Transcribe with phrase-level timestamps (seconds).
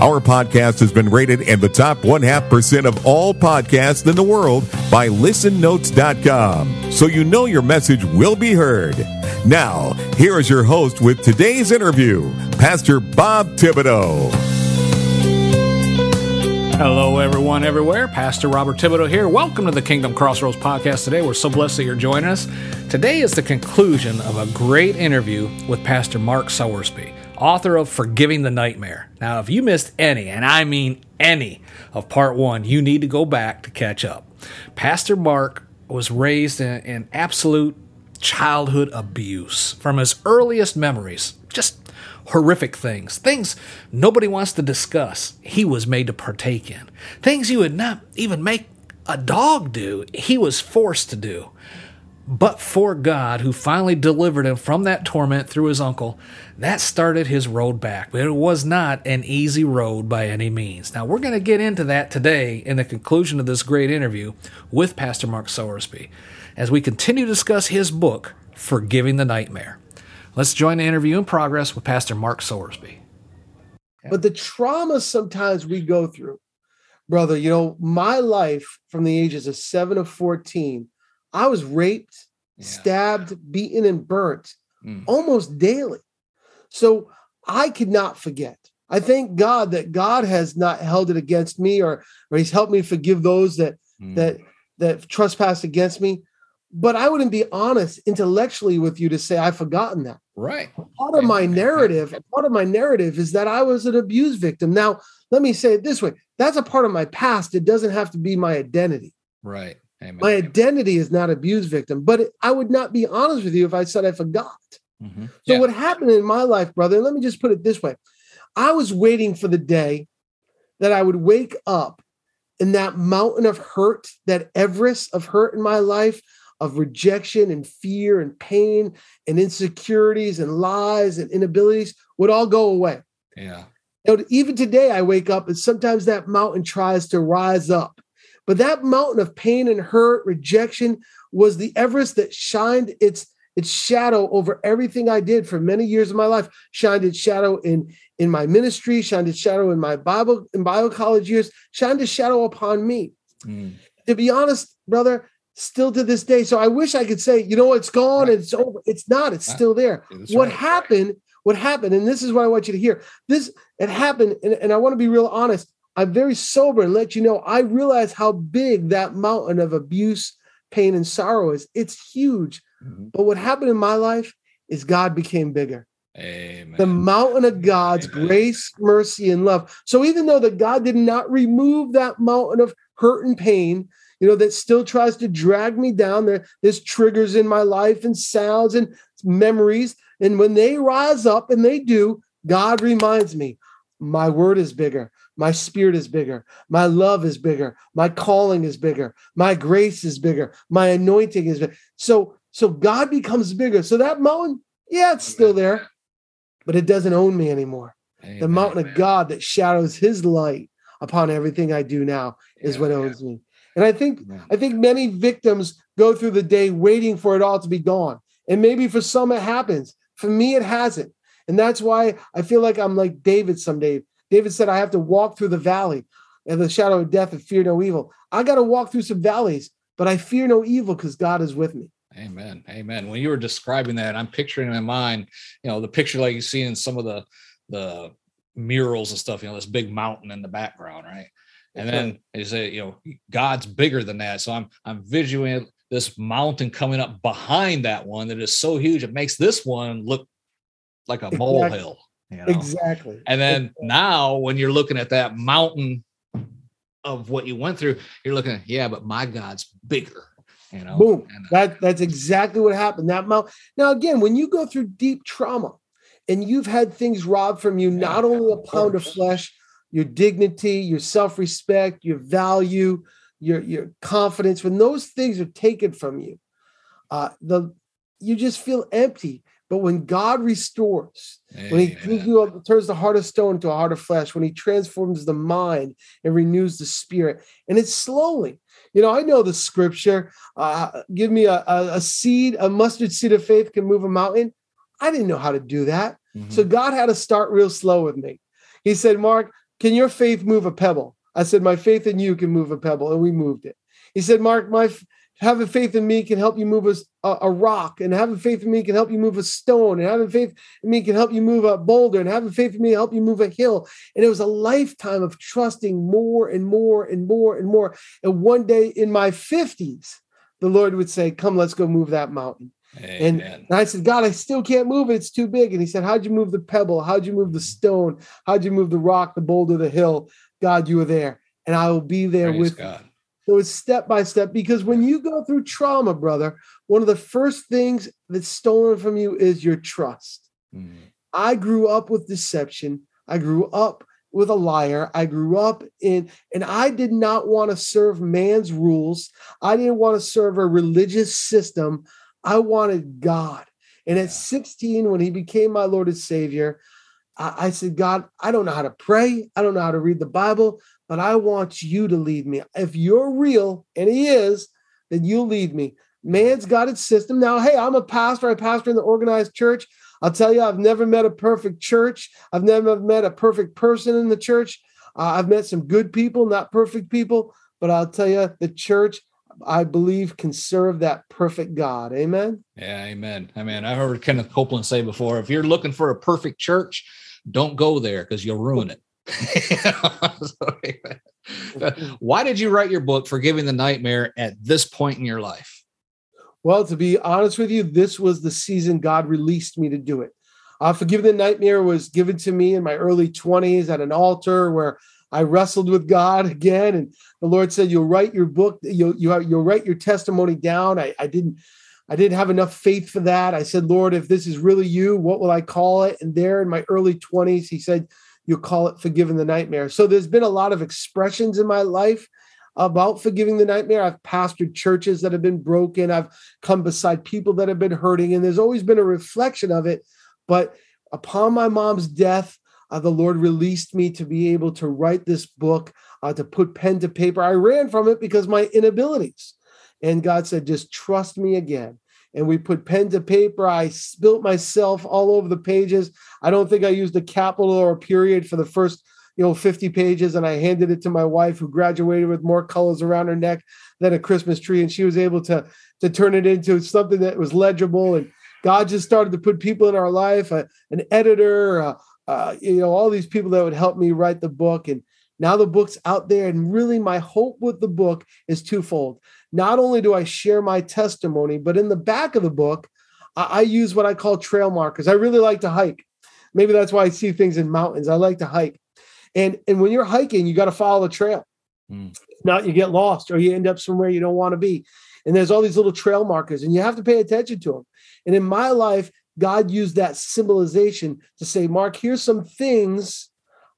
[0.00, 4.14] Our podcast has been rated in the top one half percent of all podcasts in
[4.14, 4.62] the world
[4.92, 6.92] by listennotes.com.
[6.92, 8.96] So you know your message will be heard.
[9.44, 14.30] Now, here is your host with today's interview, Pastor Bob Thibodeau.
[16.76, 18.06] Hello, everyone, everywhere.
[18.06, 19.28] Pastor Robert Thibodeau here.
[19.28, 21.22] Welcome to the Kingdom Crossroads podcast today.
[21.22, 22.46] We're so blessed that you're joining us.
[22.88, 28.42] Today is the conclusion of a great interview with Pastor Mark Sowersby author of Forgiving
[28.42, 29.10] the Nightmare.
[29.20, 33.06] Now, if you missed any, and I mean any, of part one, you need to
[33.06, 34.26] go back to catch up.
[34.74, 37.76] Pastor Mark was raised in, in absolute
[38.20, 41.34] childhood abuse from his earliest memories.
[41.52, 41.78] Just
[42.28, 43.56] horrific things, things
[43.90, 46.90] nobody wants to discuss, he was made to partake in.
[47.22, 48.68] Things you would not even make
[49.06, 51.50] a dog do, he was forced to do
[52.28, 56.18] but for God, who finally delivered him from that torment through his uncle,
[56.58, 58.12] that started his road back.
[58.12, 60.94] But it was not an easy road by any means.
[60.94, 64.34] Now, we're going to get into that today in the conclusion of this great interview
[64.70, 66.10] with Pastor Mark Sowersby
[66.54, 69.78] as we continue to discuss his book, Forgiving the Nightmare.
[70.36, 72.98] Let's join the interview in progress with Pastor Mark Sowersby.
[74.10, 76.40] But the trauma sometimes we go through,
[77.08, 80.88] brother, you know, my life from the ages of seven to 14
[81.32, 82.16] I was raped,
[82.56, 82.64] yeah.
[82.64, 84.54] stabbed, beaten, and burnt
[84.84, 85.04] mm.
[85.06, 86.00] almost daily.
[86.70, 87.10] So
[87.46, 88.58] I could not forget.
[88.90, 92.72] I thank God that God has not held it against me or, or he's helped
[92.72, 94.14] me forgive those that mm.
[94.16, 94.38] that
[94.78, 96.22] that trespass against me.
[96.70, 100.18] But I wouldn't be honest intellectually with you to say I've forgotten that.
[100.36, 100.70] Right.
[100.98, 104.72] Part of my narrative, part of my narrative is that I was an abuse victim.
[104.72, 105.00] Now,
[105.30, 106.12] let me say it this way.
[106.38, 107.54] That's a part of my past.
[107.54, 109.14] It doesn't have to be my identity.
[109.42, 109.76] Right.
[110.02, 110.18] Amen.
[110.20, 113.66] My identity is not abuse victim, but it, I would not be honest with you
[113.66, 114.58] if I said I forgot.
[115.02, 115.26] Mm-hmm.
[115.26, 115.58] So yeah.
[115.58, 117.00] what happened in my life, brother?
[117.00, 117.96] Let me just put it this way:
[118.54, 120.06] I was waiting for the day
[120.80, 122.02] that I would wake up
[122.60, 126.20] in that mountain of hurt, that Everest of hurt in my life,
[126.60, 128.94] of rejection and fear and pain
[129.26, 133.02] and insecurities and lies and inabilities would all go away.
[133.36, 133.64] Yeah.
[134.04, 138.00] You know, even today, I wake up and sometimes that mountain tries to rise up
[138.48, 143.70] but that mountain of pain and hurt, rejection, was the Everest that shined its its
[143.70, 146.48] shadow over everything I did for many years of my life.
[146.70, 150.88] Shined its shadow in in my ministry, shined its shadow in my Bible in Bible
[150.88, 153.12] college years, shined its shadow upon me.
[153.44, 153.74] Mm.
[154.06, 156.42] To be honest, brother, still to this day.
[156.42, 158.38] So I wish I could say, you know, it's gone, right.
[158.38, 158.80] it's over.
[158.86, 159.34] It's not.
[159.34, 160.04] It's still there.
[160.30, 160.52] what right.
[160.52, 161.16] happened?
[161.42, 161.94] What happened?
[161.94, 163.02] And this is what I want you to hear.
[163.28, 165.70] This it happened, and, and I want to be real honest.
[165.98, 170.32] I'm very sober and let you know I realize how big that mountain of abuse,
[170.70, 171.66] pain, and sorrow is.
[171.74, 172.62] It's huge.
[172.84, 173.08] Mm-hmm.
[173.12, 174.32] But what happened in my life
[174.68, 175.88] is God became bigger.
[176.16, 176.76] Amen.
[176.78, 178.28] The mountain of God's Amen.
[178.28, 179.76] grace, mercy, and love.
[179.86, 183.88] So even though that God did not remove that mountain of hurt and pain,
[184.20, 188.04] you know, that still tries to drag me down, there, there's triggers in my life
[188.04, 188.94] and sounds and
[189.24, 189.96] memories.
[190.20, 193.58] And when they rise up and they do, God reminds me,
[193.98, 195.10] my word is bigger.
[195.38, 196.44] My spirit is bigger.
[196.68, 197.76] My love is bigger.
[197.94, 199.14] My calling is bigger.
[199.36, 200.52] My grace is bigger.
[200.68, 201.76] My anointing is bigger.
[201.96, 203.84] So, so God becomes bigger.
[203.84, 204.60] So that mountain,
[204.90, 205.88] yeah, it's still there,
[206.66, 207.94] but it doesn't own me anymore.
[208.24, 208.40] Amen.
[208.40, 212.80] The mountain of God that shadows his light upon everything I do now is yeah,
[212.80, 213.28] what owns yeah.
[213.28, 213.40] me.
[213.76, 217.60] And I think I think many victims go through the day waiting for it all
[217.60, 218.18] to be gone.
[218.48, 219.94] And maybe for some it happens.
[220.16, 221.12] For me, it hasn't.
[221.46, 224.02] And that's why I feel like I'm like David someday.
[224.30, 226.04] David said, I have to walk through the valley
[226.46, 228.12] and the shadow of death and fear no evil.
[228.32, 231.54] I got to walk through some valleys, but I fear no evil because God is
[231.54, 231.88] with me.
[232.16, 232.64] Amen.
[232.68, 233.08] Amen.
[233.08, 235.28] When you were describing that, I'm picturing in my mind,
[235.62, 237.24] you know, the picture like you see in some of the
[237.68, 238.12] the
[238.56, 241.28] murals and stuff, you know, this big mountain in the background, right?
[241.74, 242.20] And That's then right.
[242.34, 242.96] you say, you know,
[243.30, 244.40] God's bigger than that.
[244.40, 249.04] So I'm I'm visualizing this mountain coming up behind that one that is so huge,
[249.04, 250.28] it makes this one look
[251.06, 251.98] like a molehill.
[252.30, 252.44] You know?
[252.46, 253.22] Exactly.
[253.26, 253.86] And then exactly.
[253.86, 256.04] now when you're looking at that mountain
[257.04, 260.24] of what you went through, you're looking at, yeah, but my God's bigger.
[260.70, 261.26] You know, boom.
[261.34, 263.08] And, uh, that that's exactly what happened.
[263.08, 263.52] That mountain.
[263.78, 265.72] Now, again, when you go through deep trauma
[266.28, 269.54] and you've had things robbed from you, yeah, not only a pound of flesh,
[269.90, 273.02] your dignity, your self-respect, your value,
[273.40, 276.38] your your confidence, when those things are taken from you,
[277.10, 277.74] uh, the
[278.20, 279.42] you just feel empty.
[279.70, 281.70] But when God restores, Amen.
[281.70, 284.44] when He gives you turns the heart of stone to a heart of flesh, when
[284.44, 285.94] He transforms the mind
[286.24, 288.58] and renews the spirit, and it's slowly.
[288.94, 290.32] You know, I know the scripture.
[290.56, 294.08] Uh, give me a, a, a, seed, a mustard seed of faith can move a
[294.08, 294.54] mountain.
[295.00, 296.16] I didn't know how to do that.
[296.36, 296.50] Mm-hmm.
[296.50, 298.40] So God had to start real slow with me.
[298.84, 301.16] He said, Mark, can your faith move a pebble?
[301.34, 303.12] I said, My faith in you can move a pebble.
[303.12, 303.76] And we moved it.
[304.14, 304.90] He said, Mark, my
[305.40, 308.70] having faith in me can help you move a, a, rock, and having faith in
[308.70, 311.42] me can help you move a stone, and having faith in me can help you
[311.42, 313.88] move a boulder, and having faith in me help you move a hill.
[314.14, 317.96] And it was a lifetime of trusting more and more and more and more.
[318.22, 320.14] And one day in my 50s,
[320.60, 322.72] the Lord would say, Come, let's go move that mountain.
[322.98, 325.14] And, and, I said, God, I still can't move it.
[325.14, 325.72] It's too big.
[325.72, 327.02] And he said, How'd you move the pebble?
[327.02, 328.18] How'd you move the stone?
[328.46, 330.30] How'd you move the rock, the boulder, the hill?
[330.60, 331.40] God, you were there.
[331.66, 333.07] And I will be there Praise with God.
[333.48, 337.16] So it's step by step because when you go through trauma, brother, one of the
[337.16, 340.50] first things that's stolen from you is your trust.
[340.76, 341.06] Mm-hmm.
[341.32, 343.04] I grew up with deception.
[343.26, 345.10] I grew up with a liar.
[345.14, 349.30] I grew up in, and I did not want to serve man's rules.
[349.62, 352.04] I didn't want to serve a religious system.
[352.44, 353.64] I wanted God.
[354.06, 356.80] And at 16, when he became my Lord and Savior,
[357.38, 359.48] I, I said, God, I don't know how to pray.
[359.56, 362.62] I don't know how to read the Bible, but I want you to lead me.
[362.74, 364.68] If you're real, and he is,
[365.10, 365.96] then you lead me.
[366.22, 367.40] Man's got its system.
[367.40, 368.50] Now, hey, I'm a pastor.
[368.50, 369.86] I pastor in the organized church.
[370.20, 372.30] I'll tell you, I've never met a perfect church.
[372.52, 374.80] I've never met a perfect person in the church.
[375.16, 379.20] Uh, I've met some good people, not perfect people, but I'll tell you, the church,
[379.64, 382.12] I believe, can serve that perfect God.
[382.12, 382.64] Amen.
[382.76, 383.50] Yeah, amen.
[383.56, 387.08] I mean, I heard Kenneth Copeland say before if you're looking for a perfect church,
[387.50, 389.00] don't go there because you'll ruin it.
[392.18, 395.84] Why did you write your book, Forgiving the Nightmare, at this point in your life?
[396.62, 400.22] Well, to be honest with you, this was the season God released me to do
[400.22, 400.30] it.
[400.80, 404.72] Uh, Forgiving the Nightmare was given to me in my early 20s at an altar
[404.72, 404.98] where
[405.30, 408.78] I wrestled with God again, and the Lord said, "You'll write your book.
[408.82, 411.58] You'll you have, you'll write your testimony down." I, I didn't
[412.08, 413.52] I didn't have enough faith for that.
[413.52, 416.62] I said, "Lord, if this is really you, what will I call it?" And there
[416.62, 418.08] in my early 20s, He said,
[418.48, 419.90] you'll call it forgiving the nightmare.
[419.90, 422.26] So there's been a lot of expressions in my life
[422.76, 424.02] about forgiving the nightmare.
[424.02, 426.10] I've pastored churches that have been broken.
[426.10, 426.28] I've
[426.62, 430.02] come beside people that have been hurting, and there's always been a reflection of it.
[430.46, 430.74] But
[431.12, 432.56] upon my mom's death,
[432.90, 435.92] uh, the Lord released me to be able to write this book,
[436.22, 437.42] uh, to put pen to paper.
[437.42, 439.52] I ran from it because my inabilities.
[440.02, 441.98] And God said, just trust me again
[442.34, 443.66] and we put pen to paper.
[443.66, 446.10] I spilt myself all over the pages.
[446.42, 449.02] I don't think I used a capital or a period for the first,
[449.36, 450.34] you know, 50 pages.
[450.34, 453.64] And I handed it to my wife who graduated with more colors around her neck
[454.00, 454.82] than a Christmas tree.
[454.82, 455.66] And she was able to,
[456.00, 458.14] to turn it into something that was legible.
[458.14, 458.30] And
[458.62, 461.94] God just started to put people in our life, uh, an editor, uh,
[462.26, 464.88] uh, you know, all these people that would help me write the book.
[464.88, 465.02] And
[465.38, 466.48] now the book's out there.
[466.48, 469.20] And really, my hope with the book is twofold
[469.52, 472.88] not only do I share my testimony, but in the back of the book,
[473.36, 475.08] I, I use what I call trail markers.
[475.08, 476.04] I really like to hike.
[476.54, 478.08] Maybe that's why I see things in mountains.
[478.08, 478.80] I like to hike.
[479.34, 481.44] And, and when you're hiking, you got to follow the trail.
[481.90, 482.10] Mm.
[482.10, 484.84] If not, you get lost or you end up somewhere you don't want to be.
[485.26, 487.86] And there's all these little trail markers, and you have to pay attention to them.
[488.24, 493.27] And in my life, God used that symbolization to say, Mark, here's some things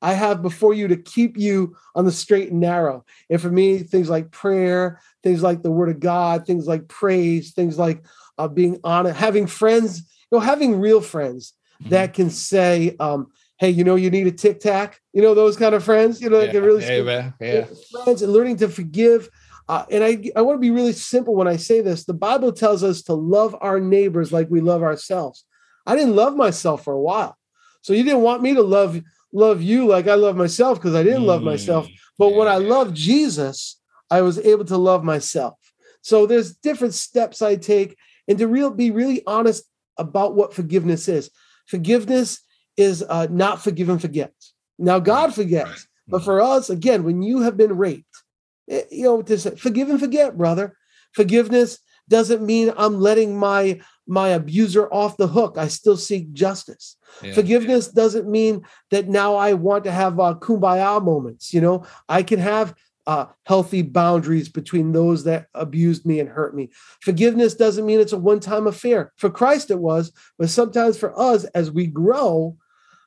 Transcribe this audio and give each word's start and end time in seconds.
I 0.03 0.15
have 0.15 0.43
before 0.43 0.75
you 0.75 0.89
to 0.89 0.97
keep 0.97 1.37
you 1.37 1.77
on 1.95 2.05
the 2.05 2.13
straight 2.13 2.51
and 2.51 2.61
narrow. 2.61 3.05
And 3.29 3.41
for 3.41 3.51
me, 3.51 3.79
things 3.79 4.09
like 4.09 4.31
prayer, 4.31 5.01
things 5.23 5.43
like 5.43 5.63
the 5.63 5.71
word 5.71 5.91
of 5.91 6.01
God, 6.01 6.47
things 6.47 6.67
like 6.67 6.89
praise, 6.89 7.53
things 7.53 7.79
like 7.79 8.05
uh, 8.39 8.49
being 8.49 8.81
honest, 8.83 9.19
having 9.19 9.47
friends, 9.47 9.99
you 10.31 10.39
know, 10.39 10.41
having 10.41 10.81
real 10.81 11.01
friends 11.01 11.53
mm-hmm. 11.81 11.91
that 11.91 12.15
can 12.15 12.31
say, 12.31 12.97
um, 12.99 13.31
hey, 13.59 13.69
you 13.69 13.85
know, 13.85 13.97
you 13.97 14.11
need 14.11 14.27
a 14.27 14.33
tic 14.33 14.61
tac, 14.61 15.01
you 15.13 15.21
know, 15.21 15.35
those 15.35 15.57
kind 15.57 15.75
of 15.75 15.85
friends, 15.85 16.21
you 16.21 16.31
know, 16.31 16.41
yeah. 16.41 16.51
can 16.51 16.63
really 16.65 16.83
yeah, 16.83 17.33
yeah. 17.41 17.67
friends 18.05 18.23
and 18.23 18.33
learning 18.33 18.57
to 18.57 18.69
forgive. 18.69 19.29
Uh, 19.69 19.85
and 19.91 20.03
I, 20.03 20.31
I 20.35 20.41
want 20.41 20.57
to 20.57 20.61
be 20.61 20.71
really 20.71 20.95
simple 20.95 21.35
when 21.35 21.47
I 21.47 21.57
say 21.57 21.83
this. 21.83 22.05
The 22.05 22.15
Bible 22.15 22.53
tells 22.53 22.83
us 22.83 23.03
to 23.03 23.15
love 23.15 23.55
our 23.61 23.79
neighbors 23.79 24.33
like 24.33 24.49
we 24.51 24.61
love 24.63 24.83
ourselves. 24.83 25.45
I 25.87 25.95
didn't 25.95 26.17
love 26.17 26.35
myself 26.35 26.85
for 26.85 26.95
a 26.95 27.01
while. 27.01 27.37
So 27.83 27.93
you 27.93 28.03
didn't 28.03 28.23
want 28.23 28.43
me 28.43 28.55
to 28.55 28.63
love 28.63 29.01
love 29.33 29.63
you 29.63 29.87
like 29.87 30.09
I 30.09 30.15
love 30.15 30.37
myself 30.37 30.79
because 30.79 30.95
I 30.95 31.03
didn't 31.03 31.23
mm, 31.23 31.27
love 31.27 31.43
myself. 31.43 31.87
Mm, 31.87 31.95
but 32.19 32.31
yeah. 32.31 32.37
when 32.37 32.49
I 32.49 32.57
love 32.57 32.95
Jesus, 32.95 33.81
I 34.11 34.23
was 34.23 34.39
able 34.39 34.65
to 34.67 34.77
love 34.77 35.05
myself. 35.05 35.55
So 36.03 36.27
there's 36.27 36.55
different 36.55 36.95
steps 36.95 37.43
I 37.43 37.57
take 37.57 37.97
and 38.27 38.39
to 38.39 38.49
real 38.49 38.71
be 38.71 38.91
really 38.91 39.23
honest 39.27 39.65
about 39.97 40.35
what 40.35 40.55
forgiveness 40.55 41.09
is. 41.09 41.31
Forgiveness 41.67 42.41
is 42.77 43.05
uh, 43.09 43.27
not 43.31 43.63
forgive 43.63 43.89
and 43.89 44.01
forget. 44.01 44.33
Now 44.79 44.99
God 44.99 45.35
forgets, 45.35 45.87
but 46.09 46.25
for 46.25 46.41
us, 46.41 46.71
again, 46.71 47.05
when 47.05 47.23
you 47.23 47.43
have 47.43 47.57
been 47.57 47.77
raped, 47.77 48.23
eh, 48.69 48.83
you 48.91 49.05
know, 49.05 49.23
to 49.23 49.39
say, 49.39 49.55
forgive 49.57 49.91
and 49.91 50.01
forget, 50.01 50.37
brother. 50.37 50.77
Forgiveness 51.13 51.79
doesn't 52.09 52.45
mean 52.45 52.73
I'm 52.77 53.01
letting 53.01 53.39
my 53.39 53.81
my 54.11 54.29
abuser 54.31 54.93
off 54.93 55.17
the 55.17 55.29
hook. 55.29 55.57
I 55.57 55.69
still 55.69 55.97
seek 55.97 56.33
justice. 56.33 56.97
Yeah. 57.23 57.33
Forgiveness 57.33 57.89
doesn't 57.89 58.29
mean 58.29 58.65
that 58.91 59.09
now 59.09 59.37
I 59.37 59.55
want 59.55 59.85
to 59.85 59.93
have 59.93 60.19
uh, 60.19 60.35
kumbaya 60.41 61.03
moments. 61.03 61.55
You 61.55 61.61
know, 61.61 61.87
I 62.09 62.23
can 62.23 62.41
have 62.41 62.75
uh, 63.07 63.27
healthy 63.47 63.83
boundaries 63.83 64.49
between 64.49 64.93
those 64.93 65.25
that 65.25 65.47
abused 65.55 66.05
me 66.05 66.21
and 66.21 66.29
hurt 66.29 66.55
me. 66.55 66.71
Forgiveness 67.01 67.55
doesn't 67.55 67.87
mean 67.87 68.01
it's 68.01 68.13
a 68.13 68.19
one 68.19 68.41
time 68.41 68.67
affair. 68.67 69.13
For 69.17 69.31
Christ, 69.31 69.71
it 69.71 69.79
was, 69.79 70.13
but 70.39 70.51
sometimes 70.51 70.99
for 70.99 71.19
us, 71.19 71.45
as 71.45 71.71
we 71.71 71.87
grow, 71.87 72.57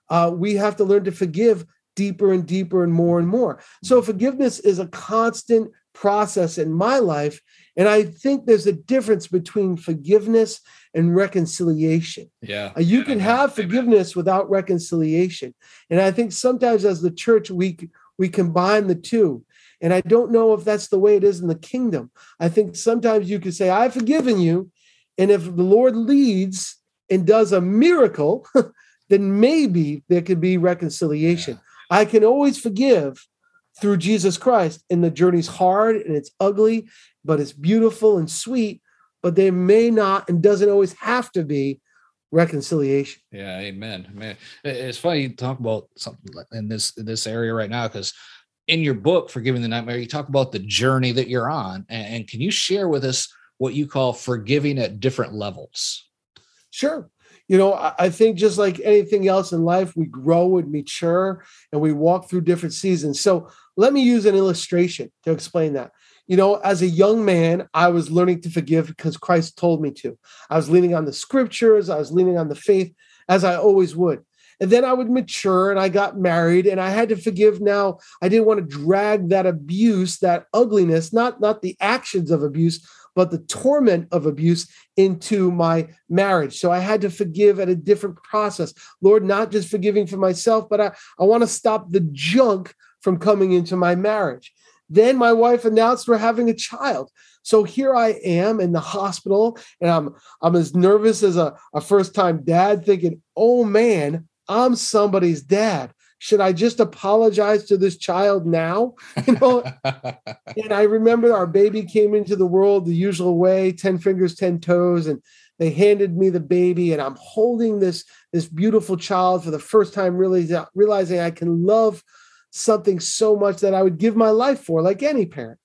uh, 0.09 0.31
we 0.33 0.55
have 0.55 0.77
to 0.77 0.83
learn 0.83 1.03
to 1.03 1.11
forgive 1.11 1.65
deeper 1.95 2.33
and 2.33 2.45
deeper 2.45 2.83
and 2.83 2.93
more 2.93 3.19
and 3.19 3.27
more. 3.27 3.61
So 3.83 4.01
forgiveness 4.01 4.59
is 4.59 4.79
a 4.79 4.87
constant 4.87 5.71
process 5.93 6.57
in 6.57 6.71
my 6.71 6.99
life. 6.99 7.41
And 7.75 7.87
I 7.87 8.03
think 8.03 8.45
there's 8.45 8.67
a 8.67 8.73
difference 8.73 9.27
between 9.27 9.77
forgiveness 9.77 10.61
and 10.93 11.15
reconciliation. 11.15 12.29
Yeah. 12.41 12.71
Uh, 12.77 12.81
you 12.81 13.03
can 13.03 13.19
have 13.19 13.55
forgiveness 13.55 14.15
without 14.15 14.49
reconciliation. 14.49 15.55
And 15.89 15.99
I 15.99 16.11
think 16.11 16.31
sometimes 16.31 16.85
as 16.85 17.01
the 17.01 17.11
church, 17.11 17.49
we 17.49 17.77
we 18.17 18.29
combine 18.29 18.87
the 18.87 18.95
two. 18.95 19.43
And 19.81 19.93
I 19.93 20.01
don't 20.01 20.31
know 20.31 20.53
if 20.53 20.63
that's 20.63 20.87
the 20.87 20.99
way 20.99 21.15
it 21.17 21.23
is 21.23 21.41
in 21.41 21.47
the 21.47 21.55
kingdom. 21.55 22.11
I 22.39 22.47
think 22.47 22.75
sometimes 22.75 23.29
you 23.29 23.39
could 23.39 23.55
say, 23.55 23.69
I've 23.69 23.93
forgiven 23.93 24.39
you. 24.39 24.69
And 25.17 25.31
if 25.31 25.43
the 25.43 25.63
Lord 25.63 25.95
leads 25.95 26.77
and 27.09 27.25
does 27.27 27.51
a 27.51 27.59
miracle, 27.59 28.47
then 29.09 29.39
maybe 29.39 30.03
there 30.07 30.21
could 30.21 30.39
be 30.39 30.57
reconciliation. 30.57 31.59
I 31.89 32.05
can 32.05 32.23
always 32.23 32.57
forgive 32.57 33.27
through 33.79 33.97
Jesus 33.97 34.37
Christ. 34.37 34.83
And 34.89 35.03
the 35.03 35.09
journey's 35.09 35.47
hard 35.47 35.97
and 35.97 36.15
it's 36.15 36.31
ugly, 36.39 36.87
but 37.23 37.39
it's 37.39 37.53
beautiful 37.53 38.17
and 38.17 38.29
sweet. 38.29 38.81
But 39.21 39.35
there 39.35 39.51
may 39.51 39.89
not 39.89 40.29
and 40.29 40.41
doesn't 40.41 40.69
always 40.69 40.93
have 40.93 41.31
to 41.31 41.43
be 41.43 41.79
reconciliation. 42.31 43.21
Yeah, 43.31 43.59
amen. 43.59 44.09
Man, 44.13 44.35
it's 44.63 44.97
funny 44.97 45.21
you 45.21 45.29
talk 45.29 45.59
about 45.59 45.87
something 45.95 46.33
in 46.51 46.67
this 46.67 46.97
in 46.97 47.05
this 47.05 47.25
area 47.25 47.53
right 47.53 47.69
now 47.69 47.87
because 47.87 48.13
in 48.67 48.81
your 48.81 48.95
book, 48.95 49.29
Forgiving 49.29 49.61
the 49.61 49.67
Nightmare, 49.67 49.97
you 49.97 50.07
talk 50.07 50.29
about 50.29 50.51
the 50.51 50.59
journey 50.59 51.11
that 51.11 51.27
you're 51.27 51.49
on. 51.49 51.85
And, 51.89 52.15
and 52.15 52.27
can 52.27 52.41
you 52.41 52.51
share 52.51 52.87
with 52.87 53.03
us 53.05 53.33
what 53.57 53.73
you 53.73 53.87
call 53.87 54.13
forgiving 54.13 54.79
at 54.79 54.99
different 54.99 55.33
levels? 55.33 56.09
Sure. 56.69 57.09
You 57.47 57.57
know, 57.57 57.73
I, 57.73 57.93
I 57.99 58.09
think 58.09 58.37
just 58.37 58.57
like 58.57 58.79
anything 58.83 59.27
else 59.27 59.51
in 59.51 59.63
life, 59.63 59.95
we 59.95 60.05
grow 60.05 60.57
and 60.57 60.71
mature 60.71 61.43
and 61.71 61.81
we 61.81 61.91
walk 61.91 62.29
through 62.29 62.41
different 62.41 62.73
seasons. 62.73 63.19
So 63.19 63.49
let 63.75 63.93
me 63.93 64.01
use 64.01 64.25
an 64.25 64.35
illustration 64.35 65.11
to 65.23 65.31
explain 65.31 65.73
that. 65.73 65.91
You 66.27 66.37
know, 66.37 66.55
as 66.55 66.81
a 66.81 66.87
young 66.87 67.25
man, 67.25 67.67
I 67.73 67.89
was 67.89 68.11
learning 68.11 68.41
to 68.41 68.49
forgive 68.49 68.87
because 68.87 69.17
Christ 69.17 69.57
told 69.57 69.81
me 69.81 69.91
to. 69.91 70.17
I 70.49 70.55
was 70.55 70.69
leaning 70.69 70.95
on 70.95 71.05
the 71.05 71.13
scriptures, 71.13 71.89
I 71.89 71.97
was 71.97 72.11
leaning 72.11 72.37
on 72.37 72.49
the 72.49 72.55
faith, 72.55 72.93
as 73.27 73.43
I 73.43 73.55
always 73.55 73.95
would. 73.95 74.23
And 74.61 74.71
then 74.71 74.85
I 74.85 74.93
would 74.93 75.09
mature 75.09 75.71
and 75.71 75.79
I 75.79 75.89
got 75.89 76.17
married 76.17 76.67
and 76.67 76.79
I 76.79 76.89
had 76.89 77.09
to 77.09 77.17
forgive 77.17 77.59
now. 77.59 77.97
I 78.21 78.29
didn't 78.29 78.45
want 78.45 78.59
to 78.59 78.77
drag 78.77 79.29
that 79.29 79.45
abuse, 79.45 80.19
that 80.19 80.45
ugliness, 80.53 81.11
not, 81.11 81.41
not 81.41 81.61
the 81.61 81.75
actions 81.81 82.31
of 82.31 82.43
abuse, 82.43 82.87
but 83.15 83.31
the 83.31 83.39
torment 83.39 84.07
of 84.11 84.25
abuse 84.25 84.71
into 84.95 85.51
my 85.51 85.87
marriage. 86.09 86.59
So 86.59 86.71
I 86.71 86.79
had 86.79 87.01
to 87.01 87.09
forgive 87.09 87.59
at 87.59 87.69
a 87.69 87.75
different 87.75 88.15
process. 88.23 88.73
Lord, 89.01 89.23
not 89.23 89.51
just 89.51 89.69
forgiving 89.69 90.07
for 90.07 90.17
myself, 90.17 90.69
but 90.69 90.79
I, 90.81 90.91
I 91.19 91.23
want 91.23 91.41
to 91.41 91.47
stop 91.47 91.89
the 91.89 92.07
junk 92.11 92.73
from 93.03 93.19
coming 93.19 93.51
into 93.51 93.75
my 93.75 93.93
marriage. 93.93 94.51
Then 94.89 95.17
my 95.17 95.33
wife 95.33 95.65
announced 95.65 96.07
we're 96.07 96.17
having 96.17 96.49
a 96.49 96.55
child. 96.55 97.11
So 97.43 97.63
here 97.63 97.93
I 97.93 98.09
am 98.23 98.59
in 98.59 98.71
the 98.71 98.79
hospital, 98.79 99.57
and 99.81 99.91
I'm 99.91 100.15
I'm 100.41 100.55
as 100.55 100.73
nervous 100.73 101.23
as 101.23 101.37
a, 101.37 101.55
a 101.73 101.81
first-time 101.81 102.43
dad, 102.43 102.85
thinking, 102.85 103.21
oh 103.35 103.65
man, 103.65 104.27
I'm 104.47 104.75
somebody's 104.75 105.41
dad. 105.41 105.93
Should 106.19 106.39
I 106.39 106.53
just 106.53 106.79
apologize 106.79 107.65
to 107.65 107.77
this 107.77 107.97
child 107.97 108.45
now? 108.45 108.95
You 109.27 109.33
know, 109.33 109.63
and 109.83 110.71
I 110.71 110.83
remember 110.83 111.33
our 111.33 111.47
baby 111.47 111.83
came 111.83 112.15
into 112.15 112.37
the 112.37 112.45
world 112.45 112.85
the 112.85 112.95
usual 112.95 113.37
way, 113.37 113.73
10 113.73 113.97
fingers, 113.99 114.35
10 114.35 114.59
toes, 114.61 115.07
and 115.07 115.21
they 115.59 115.69
handed 115.69 116.17
me 116.17 116.29
the 116.29 116.39
baby, 116.39 116.93
and 116.93 117.01
I'm 117.01 117.17
holding 117.19 117.79
this, 117.79 118.05
this 118.31 118.47
beautiful 118.47 118.97
child 118.97 119.43
for 119.43 119.51
the 119.51 119.59
first 119.59 119.93
time, 119.93 120.15
really 120.15 120.49
realizing 120.73 121.19
I 121.19 121.31
can 121.31 121.65
love 121.65 122.03
something 122.55 122.99
so 122.99 123.35
much 123.35 123.61
that 123.61 123.73
I 123.73 123.81
would 123.81 123.97
give 123.97 124.15
my 124.15 124.29
life 124.29 124.63
for, 124.63 124.81
like 124.81 125.01
any 125.01 125.25
parent. 125.25 125.59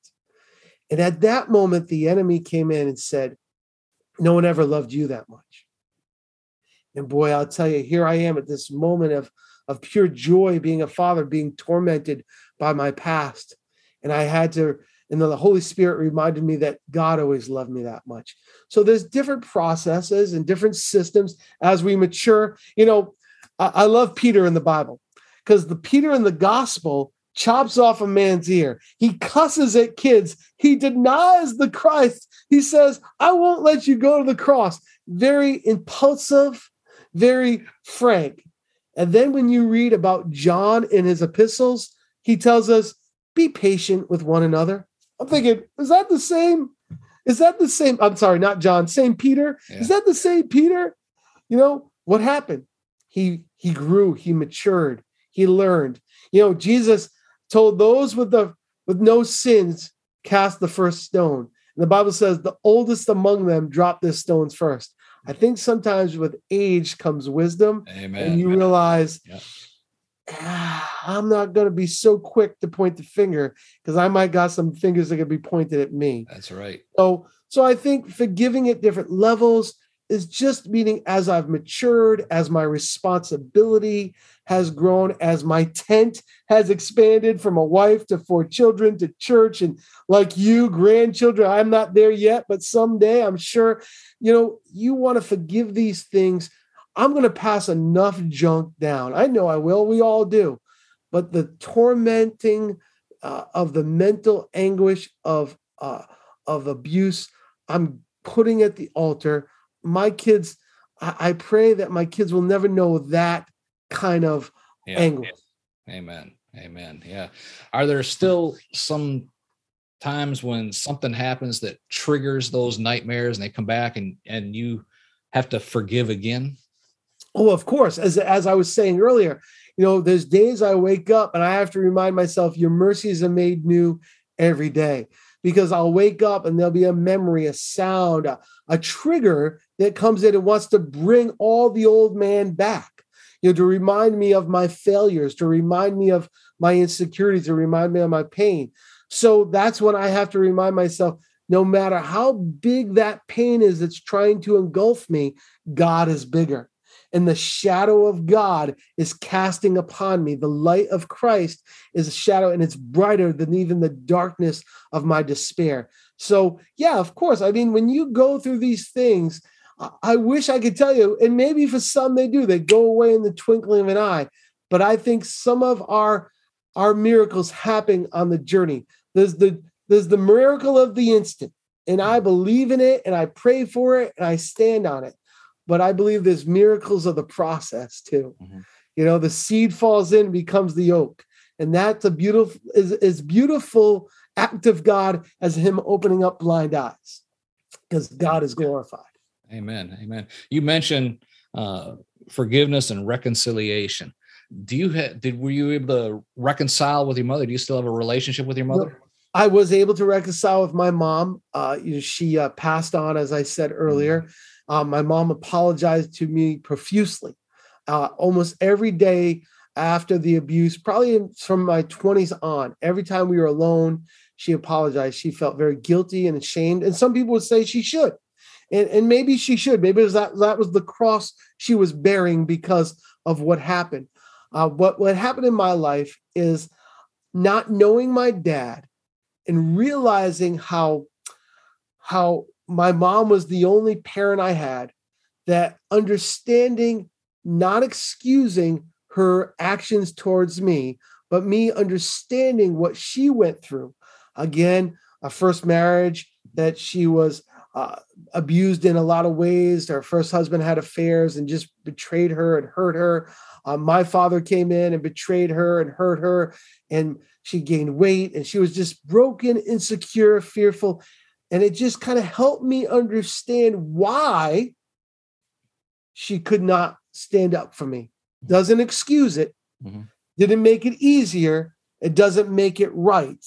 And 0.90 1.00
at 1.00 1.21
that 1.21 1.50
moment, 1.50 1.88
the 1.88 2.09
enemy 2.09 2.40
came 2.40 2.71
in 2.71 2.88
and 2.88 2.99
said, 2.99 3.37
No 4.18 4.33
one 4.33 4.47
ever 4.47 4.64
loved 4.64 4.92
you 4.92 5.09
that 5.09 5.28
much. 5.28 5.66
And 6.97 7.07
boy, 7.07 7.30
I'll 7.30 7.47
tell 7.47 7.68
you, 7.68 7.83
here 7.83 8.07
I 8.07 8.14
am 8.14 8.38
at 8.38 8.49
this 8.49 8.71
moment 8.71 9.12
of, 9.12 9.30
of 9.68 9.83
pure 9.83 10.09
joy 10.09 10.61
being 10.61 10.80
a 10.80 10.87
father, 10.87 11.26
being 11.26 11.54
tormented 11.57 12.25
by 12.59 12.73
my 12.73 12.90
past. 12.90 13.54
And 14.02 14.11
I 14.11 14.23
had 14.23 14.52
to, 14.52 14.78
and 15.11 15.21
the 15.21 15.37
Holy 15.37 15.61
Spirit 15.61 15.99
reminded 15.99 16.42
me 16.42 16.57
that 16.57 16.78
God 16.90 17.21
always 17.21 17.50
loved 17.50 17.71
me 17.71 17.83
that 17.83 18.02
much. 18.07 18.35
So 18.68 18.83
there's 18.83 19.04
different 19.04 19.45
processes 19.45 20.33
and 20.33 20.47
different 20.47 20.76
systems 20.76 21.37
as 21.62 21.85
we 21.85 21.97
mature. 21.97 22.57
You 22.76 22.87
know, 22.87 23.14
I, 23.59 23.73
I 23.75 23.85
love 23.85 24.14
Peter 24.14 24.47
in 24.47 24.54
the 24.54 24.61
Bible 24.61 25.00
because 25.49 25.67
the 25.67 25.76
Peter 25.76 26.12
in 26.12 26.25
the 26.25 26.31
gospel 26.31 27.11
chops 27.35 27.78
off 27.78 28.02
a 28.02 28.07
man's 28.07 28.50
ear. 28.50 28.83
He 28.99 29.14
cusses 29.14 29.75
at 29.76 29.97
kids. 29.97 30.37
He 30.59 30.76
denies 30.76 31.57
the 31.57 31.71
Christ. 31.71 32.28
He 32.50 32.61
says, 32.61 33.00
I 33.19 33.33
won't 33.33 33.62
let 33.62 33.87
you 33.87 33.97
go 33.97 34.19
to 34.19 34.25
the 34.31 34.37
cross. 34.37 34.78
Very 35.07 35.62
impulsive, 35.64 36.69
very 37.14 37.64
frank. 37.83 38.45
And 38.95 39.14
then 39.14 39.33
when 39.33 39.49
you 39.49 39.69
read 39.69 39.95
about 39.95 40.28
John 40.28 40.85
in 40.93 41.07
his 41.07 41.23
epistles, 41.23 41.95
he 42.21 42.37
tells 42.37 42.69
us, 42.69 42.95
be 43.35 43.49
patient 43.49 44.11
with 44.11 44.23
one 44.23 44.43
another. 44.43 44.87
I'm 45.19 45.28
thinking, 45.28 45.62
is 45.78 45.88
that 45.88 46.11
the 46.11 46.21
same? 46.21 46.73
Is 47.25 47.38
that 47.38 47.59
the 47.59 47.71
same? 47.71 47.97
I'm 48.02 48.17
sorry, 48.17 48.38
not 48.38 48.59
John, 48.59 48.87
same 48.87 49.17
Peter. 49.17 49.59
Yeah. 49.71 49.78
Is 49.78 49.88
that 49.88 50.05
the 50.05 50.14
same 50.14 50.49
Peter? 50.49 50.95
You 51.49 51.57
know, 51.57 51.90
what 52.05 52.21
happened? 52.21 52.67
He 53.09 53.45
he 53.57 53.73
grew, 53.73 54.12
he 54.12 54.35
matured, 54.35 55.02
he 55.38 55.47
learned. 55.47 56.00
You 56.33 56.42
know, 56.42 56.52
Jesus 56.52 57.11
told 57.49 57.78
those 57.78 58.16
with 58.16 58.33
the 58.33 58.54
with 58.88 59.00
no 59.00 59.23
sins 59.23 59.92
cast 60.25 60.59
the 60.59 60.66
first 60.66 61.04
stone. 61.04 61.49
And 61.76 61.83
the 61.83 61.87
Bible 61.87 62.11
says 62.11 62.40
the 62.40 62.57
oldest 62.64 63.09
among 63.09 63.47
them 63.47 63.68
dropped 63.68 64.02
their 64.02 64.12
stones 64.12 64.52
first. 64.52 64.97
I 65.25 65.33
think 65.35 65.59
sometimes 65.59 66.18
with 66.18 66.40
age 66.50 66.99
comes 66.99 67.30
wisdom, 67.30 67.85
Amen. 67.88 68.21
and 68.21 68.40
you 68.40 68.49
realize 68.49 69.21
ah, 70.33 70.99
I'm 71.07 71.28
not 71.28 71.52
going 71.52 71.66
to 71.66 71.71
be 71.71 71.87
so 71.87 72.18
quick 72.18 72.59
to 72.59 72.66
point 72.66 72.97
the 72.97 73.04
finger 73.04 73.54
because 73.80 73.97
I 73.97 74.09
might 74.09 74.33
got 74.33 74.50
some 74.50 74.75
fingers 74.75 75.09
that 75.09 75.18
could 75.18 75.28
be 75.28 75.38
pointed 75.38 75.78
at 75.78 75.92
me. 75.92 76.26
That's 76.28 76.50
right. 76.50 76.80
So, 76.99 77.28
so 77.49 77.64
I 77.64 77.76
think 77.76 78.11
forgiving 78.11 78.68
at 78.71 78.83
different 78.83 79.12
levels 79.12 79.75
is 80.09 80.27
just 80.27 80.69
meaning 80.69 81.03
as 81.07 81.29
I've 81.29 81.49
matured, 81.49 82.25
as 82.31 82.50
my 82.50 82.62
responsibility 82.62 84.15
has 84.47 84.71
grown, 84.71 85.15
as 85.21 85.45
my 85.45 85.65
tent 85.65 86.23
has 86.49 86.71
expanded 86.71 87.41
from 87.41 87.57
a 87.57 87.65
wife 87.65 88.07
to 88.07 88.19
four 88.19 88.45
children 88.45 88.97
to 88.99 89.12
church, 89.19 89.61
and 89.61 89.79
like 90.09 90.37
you, 90.37 90.71
grandchildren. 90.71 91.50
I'm 91.50 91.71
not 91.71 91.95
there 91.95 92.11
yet, 92.11 92.47
but 92.49 92.62
someday 92.62 93.23
I'm 93.23 93.37
sure, 93.37 93.83
you 94.21 94.33
know, 94.33 94.59
you 94.73 94.95
want 94.95 95.17
to 95.17 95.23
forgive 95.23 95.75
these 95.75 96.05
things. 96.05 96.50
I'm 96.97 97.12
going 97.12 97.25
to 97.25 97.31
pass 97.31 97.69
enough 97.69 98.21
junk 98.29 98.73
down. 98.81 99.15
I 99.15 99.27
know 99.27 99.47
I 99.47 99.57
will. 99.57 99.87
We 99.87 100.00
all 100.00 100.25
do. 100.25 100.59
But 101.12 101.33
the 101.33 101.45
tormenting 101.61 102.79
uh, 103.23 103.45
of 103.55 103.73
the 103.73 103.85
mental 103.85 104.49
anguish 104.55 105.11
of 105.25 105.57
uh, 105.81 106.03
of 106.47 106.67
abuse, 106.67 107.29
I'm 107.69 108.00
putting 108.25 108.62
at 108.62 108.77
the 108.77 108.91
altar 108.95 109.49
my 109.83 110.11
kids, 110.11 110.57
I, 111.01 111.15
I 111.19 111.33
pray 111.33 111.75
that 111.75 111.91
my 111.91 112.05
kids 112.05 112.33
will 112.33 112.43
never 112.43 112.69
know 112.69 112.99
that 112.99 113.49
kind 113.91 114.25
of 114.25 114.53
yeah. 114.87 114.99
anguish. 114.99 115.31
Amen. 115.89 116.33
Amen. 116.57 117.03
Yeah. 117.07 117.29
Are 117.73 117.87
there 117.87 118.03
still 118.03 118.57
some 118.73 119.29
times 120.01 120.43
when 120.43 120.73
something 120.73 121.13
happens 121.13 121.61
that 121.61 121.79
triggers 121.89 122.51
those 122.51 122.79
nightmares 122.79 123.37
and 123.37 123.45
they 123.45 123.51
come 123.51 123.65
back 123.65 123.97
and 123.97 124.17
and 124.27 124.55
you 124.55 124.85
have 125.33 125.49
to 125.51 125.61
forgive 125.61 126.11
again? 126.11 126.57
Oh, 127.35 127.51
of 127.51 127.67
course. 127.67 127.99
As 127.99 128.19
as 128.19 128.47
I 128.47 128.55
was 128.55 128.73
saying 128.73 129.01
earlier, 129.01 129.41
you 129.77 129.85
know, 129.85 130.01
there's 130.01 130.25
days 130.25 130.63
I 130.63 130.75
wake 130.75 131.11
up 131.11 131.35
and 131.35 131.43
I 131.43 131.55
have 131.55 131.71
to 131.73 131.79
remind 131.79 132.17
myself 132.17 132.57
your 132.57 132.71
mercies 132.71 133.23
are 133.23 133.29
made 133.29 133.65
new 133.65 134.01
every 134.39 134.71
day 134.71 135.09
because 135.42 135.73
I'll 135.73 135.92
wake 135.92 136.23
up 136.23 136.45
and 136.45 136.59
there'll 136.59 136.73
be 136.73 136.85
a 136.85 136.92
memory, 136.92 137.47
a 137.47 137.52
sound, 137.52 138.26
a, 138.26 138.38
a 138.68 138.78
trigger 138.78 139.61
that 139.78 139.95
comes 139.95 140.25
in 140.25 140.35
and 140.35 140.45
wants 140.45 140.66
to 140.68 140.78
bring 140.78 141.30
all 141.38 141.71
the 141.71 141.87
old 141.87 142.16
man 142.16 142.52
back. 142.52 142.90
You 143.42 143.50
know, 143.50 143.54
to 143.54 143.64
remind 143.64 144.18
me 144.18 144.35
of 144.35 144.49
my 144.49 144.66
failures, 144.66 145.35
to 145.37 145.47
remind 145.47 145.97
me 145.97 146.11
of 146.11 146.28
my 146.59 146.75
insecurities, 146.75 147.47
to 147.47 147.54
remind 147.54 147.92
me 147.92 148.00
of 148.00 148.11
my 148.11 148.25
pain. 148.25 148.73
So 149.11 149.45
that's 149.45 149.80
when 149.80 149.95
I 149.95 150.09
have 150.09 150.30
to 150.30 150.38
remind 150.38 150.75
myself 150.75 151.21
no 151.49 151.64
matter 151.64 151.99
how 151.99 152.33
big 152.33 152.95
that 152.95 153.26
pain 153.28 153.62
is 153.62 153.80
that's 153.80 154.00
trying 154.00 154.40
to 154.42 154.57
engulf 154.57 155.09
me, 155.09 155.37
God 155.73 156.09
is 156.09 156.25
bigger 156.25 156.68
and 157.12 157.27
the 157.27 157.35
shadow 157.35 158.07
of 158.07 158.27
God 158.27 158.77
is 158.97 159.12
casting 159.12 159.79
upon 159.79 160.25
me. 160.25 160.35
The 160.35 160.49
light 160.49 160.88
of 160.88 161.09
Christ 161.09 161.62
is 161.95 162.09
a 162.09 162.12
shadow, 162.12 162.50
and 162.50 162.62
it's 162.62 162.77
brighter 162.77 163.33
than 163.33 163.55
even 163.55 163.81
the 163.81 163.88
darkness 163.88 164.62
of 164.93 165.05
my 165.05 165.23
despair. 165.23 165.88
So, 166.17 166.61
yeah, 166.77 166.99
of 166.99 167.15
course. 167.15 167.41
I 167.41 167.50
mean, 167.53 167.73
when 167.73 167.88
you 167.88 168.11
go 168.11 168.38
through 168.38 168.59
these 168.59 168.91
things, 168.91 169.41
I 170.03 170.17
wish 170.17 170.49
I 170.49 170.59
could 170.59 170.77
tell 170.77 170.95
you, 170.95 171.17
and 171.21 171.37
maybe 171.37 171.67
for 171.67 171.81
some 171.81 172.15
they 172.15 172.27
do, 172.27 172.47
they 172.47 172.59
go 172.59 172.85
away 172.85 173.15
in 173.15 173.23
the 173.23 173.33
twinkling 173.33 173.83
of 173.83 173.88
an 173.88 173.97
eye. 173.97 174.29
But 174.71 174.83
I 174.83 174.97
think 174.97 175.25
some 175.25 175.62
of 175.62 175.83
our 175.88 176.31
our 176.77 176.95
miracles 176.95 177.50
happen 177.50 178.07
on 178.12 178.31
the 178.31 178.38
journey. 178.38 178.87
There's 179.15 179.37
the 179.37 179.62
there's 179.88 180.09
the 180.09 180.19
miracle 180.19 180.79
of 180.79 180.95
the 180.95 181.12
instant, 181.12 181.53
and 181.87 182.03
I 182.03 182.21
believe 182.21 182.71
in 182.71 182.81
it, 182.81 183.03
and 183.07 183.15
I 183.15 183.27
pray 183.27 183.65
for 183.65 184.00
it, 184.00 184.12
and 184.17 184.27
I 184.27 184.37
stand 184.37 184.87
on 184.87 185.05
it. 185.05 185.15
But 185.69 185.81
I 185.81 185.93
believe 185.93 186.25
there's 186.25 186.47
miracles 186.47 187.07
of 187.07 187.15
the 187.15 187.23
process 187.23 188.01
too. 188.01 188.35
Mm-hmm. 188.43 188.61
You 188.97 189.05
know, 189.05 189.19
the 189.19 189.31
seed 189.31 189.73
falls 189.73 190.13
in, 190.13 190.33
becomes 190.33 190.75
the 190.75 190.91
oak, 190.91 191.25
and 191.61 191.73
that's 191.73 192.05
a 192.05 192.11
beautiful 192.11 192.61
is 192.75 192.91
is 192.91 193.23
beautiful 193.23 194.11
act 194.37 194.67
of 194.67 194.83
God 194.83 195.27
as 195.41 195.55
Him 195.57 195.79
opening 195.85 196.25
up 196.25 196.41
blind 196.41 196.75
eyes, 196.75 197.23
because 197.89 198.09
God 198.09 198.43
is 198.43 198.55
glorified. 198.55 199.03
Amen. 199.53 199.97
Amen. 200.03 200.27
You 200.51 200.63
mentioned 200.63 201.25
uh, 201.55 201.97
forgiveness 202.29 202.91
and 202.91 203.07
reconciliation. 203.07 204.13
Do 204.65 204.77
you 204.77 204.91
have, 204.91 205.21
did, 205.21 205.39
were 205.39 205.51
you 205.51 205.73
able 205.73 205.95
to 205.95 206.25
reconcile 206.37 207.07
with 207.07 207.19
your 207.19 207.27
mother? 207.27 207.47
Do 207.47 207.53
you 207.53 207.59
still 207.59 207.77
have 207.77 207.85
a 207.85 207.91
relationship 207.91 208.47
with 208.47 208.57
your 208.57 208.67
mother? 208.67 208.99
I 209.35 209.47
was 209.47 209.73
able 209.73 209.95
to 209.95 210.05
reconcile 210.05 210.63
with 210.63 210.75
my 210.75 210.91
mom. 210.91 211.43
Uh, 211.53 211.79
you 211.83 211.95
know, 211.95 212.01
she 212.01 212.39
uh, 212.39 212.49
passed 212.51 212.95
on, 212.95 213.17
as 213.17 213.33
I 213.33 213.43
said 213.43 213.73
earlier. 213.75 214.27
Um, 214.69 214.91
my 214.91 215.03
mom 215.03 215.31
apologized 215.31 216.15
to 216.15 216.27
me 216.27 216.59
profusely, 216.59 217.35
uh, 217.87 218.09
almost 218.17 218.57
every 218.61 218.91
day 218.91 219.43
after 219.77 220.19
the 220.19 220.37
abuse, 220.37 220.77
probably 220.77 221.21
from 221.39 221.65
my 221.65 221.85
20s 221.85 222.37
on. 222.43 222.75
Every 222.83 223.03
time 223.03 223.29
we 223.29 223.39
were 223.39 223.47
alone, 223.47 224.05
she 224.37 224.53
apologized. 224.53 225.19
She 225.19 225.31
felt 225.31 225.57
very 225.57 225.77
guilty 225.77 226.27
and 226.27 226.37
ashamed. 226.37 226.83
And 226.83 226.95
some 226.95 227.15
people 227.15 227.33
would 227.33 227.43
say 227.43 227.65
she 227.65 227.83
should 227.83 228.13
and, 228.71 228.89
and 228.89 229.09
maybe 229.09 229.37
she 229.37 229.57
should. 229.57 229.83
Maybe 229.83 230.03
was 230.03 230.13
that 230.13 230.37
that 230.39 230.59
was 230.59 230.73
the 230.73 230.81
cross 230.81 231.33
she 231.57 231.75
was 231.75 231.93
bearing 231.93 232.45
because 232.45 233.01
of 233.25 233.41
what 233.41 233.61
happened. 233.61 234.09
Uh, 234.53 234.69
what 234.69 234.99
what 235.01 235.17
happened 235.17 235.47
in 235.47 235.55
my 235.55 235.73
life 235.73 236.19
is 236.35 236.69
not 237.35 237.71
knowing 237.71 238.13
my 238.13 238.31
dad 238.31 238.87
and 239.47 239.77
realizing 239.77 240.59
how 240.59 241.07
how 241.99 242.47
my 242.69 242.93
mom 242.93 243.29
was 243.29 243.47
the 243.47 243.65
only 243.65 243.97
parent 243.97 244.41
I 244.41 244.53
had 244.53 244.93
that 245.47 245.79
understanding, 245.91 247.09
not 247.45 247.83
excusing 247.83 248.85
her 249.13 249.55
actions 249.59 250.13
towards 250.13 250.61
me, 250.61 250.99
but 251.31 251.45
me 251.45 251.73
understanding 251.73 252.77
what 252.77 252.97
she 252.97 253.31
went 253.31 253.63
through. 253.63 253.95
Again, 254.37 254.99
a 255.23 255.31
first 255.31 255.65
marriage 255.65 256.31
that 256.55 256.79
she 256.79 257.07
was 257.07 257.43
uh, 257.75 257.97
abused 258.35 258.85
in 258.85 258.97
a 258.97 259.03
lot 259.03 259.25
of 259.25 259.37
ways. 259.37 259.89
Her 259.89 260.03
first 260.03 260.31
husband 260.31 260.63
had 260.63 260.79
affairs 260.79 261.37
and 261.37 261.49
just 261.49 261.69
betrayed 261.85 262.31
her 262.31 262.59
and 262.59 262.69
hurt 262.69 262.95
her. 262.95 263.31
Uh, 263.65 263.77
my 263.77 264.05
father 264.05 264.41
came 264.41 264.71
in 264.71 264.93
and 264.93 265.03
betrayed 265.03 265.51
her 265.51 265.81
and 265.81 265.91
hurt 265.91 266.19
her, 266.21 266.55
and 266.91 267.19
she 267.43 267.61
gained 267.61 267.97
weight 267.97 268.35
and 268.35 268.47
she 268.47 268.59
was 268.59 268.75
just 268.75 269.07
broken, 269.07 269.57
insecure, 269.57 270.41
fearful. 270.41 271.03
And 271.50 271.62
it 271.62 271.75
just 271.75 272.00
kind 272.00 272.19
of 272.19 272.25
helped 272.25 272.62
me 272.62 272.87
understand 272.87 273.95
why 273.95 274.73
she 276.12 276.38
could 276.38 276.62
not 276.62 276.99
stand 277.12 277.55
up 277.55 277.75
for 277.75 277.87
me. 277.87 278.11
Doesn't 278.47 278.81
excuse 278.81 279.37
it, 279.37 279.55
mm-hmm. 279.83 280.02
didn't 280.37 280.62
make 280.62 280.85
it 280.85 280.95
easier, 281.00 281.75
it 282.00 282.14
doesn't 282.14 282.50
make 282.50 282.81
it 282.81 282.90
right 282.93 283.45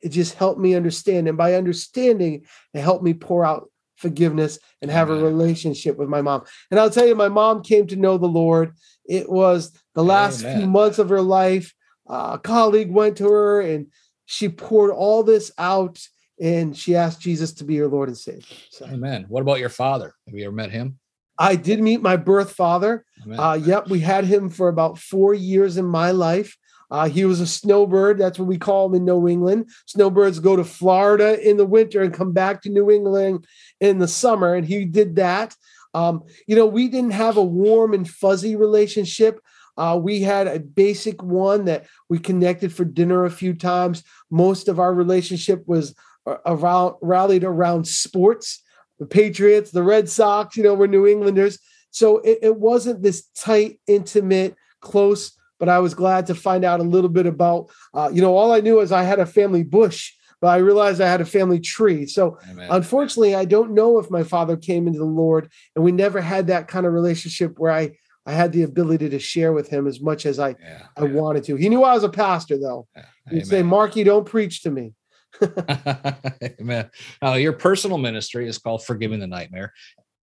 it 0.00 0.10
just 0.10 0.34
helped 0.34 0.60
me 0.60 0.74
understand. 0.74 1.28
And 1.28 1.36
by 1.36 1.54
understanding, 1.54 2.44
it 2.72 2.80
helped 2.80 3.04
me 3.04 3.14
pour 3.14 3.44
out 3.44 3.70
forgiveness 3.96 4.58
and 4.80 4.90
have 4.90 5.10
Amen. 5.10 5.22
a 5.22 5.26
relationship 5.26 5.98
with 5.98 6.08
my 6.08 6.22
mom. 6.22 6.44
And 6.70 6.80
I'll 6.80 6.90
tell 6.90 7.06
you, 7.06 7.14
my 7.14 7.28
mom 7.28 7.62
came 7.62 7.86
to 7.88 7.96
know 7.96 8.16
the 8.16 8.26
Lord. 8.26 8.72
It 9.04 9.28
was 9.28 9.72
the 9.94 10.04
last 10.04 10.42
Amen. 10.42 10.58
few 10.58 10.66
months 10.68 10.98
of 10.98 11.10
her 11.10 11.20
life. 11.20 11.74
Uh, 12.08 12.32
a 12.34 12.38
colleague 12.38 12.90
went 12.90 13.18
to 13.18 13.28
her 13.28 13.60
and 13.60 13.88
she 14.24 14.48
poured 14.48 14.90
all 14.90 15.22
this 15.22 15.52
out 15.58 16.00
and 16.40 16.76
she 16.76 16.96
asked 16.96 17.20
Jesus 17.20 17.52
to 17.54 17.64
be 17.64 17.76
her 17.76 17.86
Lord 17.86 18.08
and 18.08 18.18
Savior. 18.18 18.56
So. 18.70 18.86
Amen. 18.86 19.26
What 19.28 19.42
about 19.42 19.60
your 19.60 19.68
father? 19.68 20.14
Have 20.26 20.34
you 20.34 20.44
ever 20.46 20.54
met 20.54 20.70
him? 20.70 20.98
I 21.38 21.56
did 21.56 21.80
meet 21.80 22.02
my 22.02 22.16
birth 22.16 22.52
father. 22.52 23.04
Uh, 23.30 23.58
yep, 23.62 23.88
we 23.88 24.00
had 24.00 24.24
him 24.24 24.50
for 24.50 24.68
about 24.68 24.98
four 24.98 25.32
years 25.32 25.78
in 25.78 25.86
my 25.86 26.10
life. 26.10 26.56
Uh, 26.90 27.08
he 27.08 27.24
was 27.24 27.40
a 27.40 27.46
snowbird. 27.46 28.18
That's 28.18 28.38
what 28.38 28.48
we 28.48 28.58
call 28.58 28.88
them 28.88 28.96
in 28.96 29.04
New 29.04 29.28
England. 29.28 29.70
Snowbirds 29.86 30.40
go 30.40 30.56
to 30.56 30.64
Florida 30.64 31.40
in 31.48 31.56
the 31.56 31.64
winter 31.64 32.02
and 32.02 32.12
come 32.12 32.32
back 32.32 32.62
to 32.62 32.68
New 32.68 32.90
England 32.90 33.46
in 33.80 33.98
the 33.98 34.08
summer. 34.08 34.54
And 34.54 34.66
he 34.66 34.84
did 34.84 35.16
that. 35.16 35.54
Um, 35.94 36.24
you 36.46 36.56
know, 36.56 36.66
we 36.66 36.88
didn't 36.88 37.12
have 37.12 37.36
a 37.36 37.42
warm 37.42 37.94
and 37.94 38.08
fuzzy 38.08 38.56
relationship. 38.56 39.40
Uh, 39.76 39.98
we 40.00 40.20
had 40.20 40.46
a 40.46 40.60
basic 40.60 41.22
one 41.22 41.64
that 41.64 41.86
we 42.08 42.18
connected 42.18 42.72
for 42.72 42.84
dinner 42.84 43.24
a 43.24 43.30
few 43.30 43.54
times. 43.54 44.02
Most 44.30 44.68
of 44.68 44.78
our 44.78 44.92
relationship 44.92 45.62
was 45.66 45.94
around 46.26 46.94
rallied 47.00 47.44
around 47.44 47.86
sports. 47.86 48.62
The 48.98 49.06
Patriots, 49.06 49.70
the 49.70 49.82
Red 49.82 50.08
Sox, 50.10 50.56
you 50.56 50.62
know, 50.62 50.74
we're 50.74 50.86
New 50.86 51.06
Englanders. 51.06 51.58
So 51.90 52.18
it, 52.18 52.38
it 52.42 52.56
wasn't 52.56 53.02
this 53.02 53.26
tight, 53.34 53.80
intimate, 53.86 54.56
close 54.80 55.32
but 55.60 55.68
I 55.68 55.78
was 55.78 55.94
glad 55.94 56.26
to 56.26 56.34
find 56.34 56.64
out 56.64 56.80
a 56.80 56.82
little 56.82 57.10
bit 57.10 57.26
about, 57.26 57.70
uh, 57.94 58.10
you 58.12 58.20
know, 58.20 58.34
all 58.34 58.50
I 58.50 58.60
knew 58.60 58.80
is 58.80 58.90
I 58.90 59.02
had 59.02 59.20
a 59.20 59.26
family 59.26 59.62
bush, 59.62 60.12
but 60.40 60.48
I 60.48 60.56
realized 60.56 61.00
I 61.00 61.08
had 61.08 61.20
a 61.20 61.26
family 61.26 61.60
tree. 61.60 62.06
So 62.06 62.38
Amen. 62.50 62.68
unfortunately, 62.70 63.34
I 63.34 63.44
don't 63.44 63.74
know 63.74 63.98
if 63.98 64.10
my 64.10 64.24
father 64.24 64.56
came 64.56 64.88
into 64.88 64.98
the 64.98 65.04
Lord, 65.04 65.52
and 65.76 65.84
we 65.84 65.92
never 65.92 66.20
had 66.20 66.48
that 66.48 66.66
kind 66.66 66.86
of 66.86 66.94
relationship 66.94 67.58
where 67.58 67.70
I 67.70 67.92
I 68.26 68.32
had 68.32 68.52
the 68.52 68.62
ability 68.62 69.08
to 69.10 69.18
share 69.18 69.52
with 69.52 69.68
him 69.68 69.86
as 69.86 70.00
much 70.00 70.26
as 70.26 70.38
I 70.38 70.50
yeah, 70.50 70.86
I 70.96 71.04
yeah. 71.04 71.12
wanted 71.12 71.44
to. 71.44 71.56
He 71.56 71.68
knew 71.68 71.84
I 71.84 71.94
was 71.94 72.04
a 72.04 72.08
pastor, 72.08 72.58
though. 72.58 72.86
Yeah. 72.94 73.04
He'd 73.30 73.46
say, 73.46 73.62
"Marky, 73.62 74.04
don't 74.04 74.26
preach 74.26 74.62
to 74.62 74.70
me." 74.70 74.92
Amen. 76.60 76.90
Now, 77.22 77.34
your 77.34 77.52
personal 77.52 77.98
ministry 77.98 78.48
is 78.48 78.58
called 78.58 78.84
Forgiving 78.84 79.20
the 79.20 79.26
Nightmare, 79.26 79.72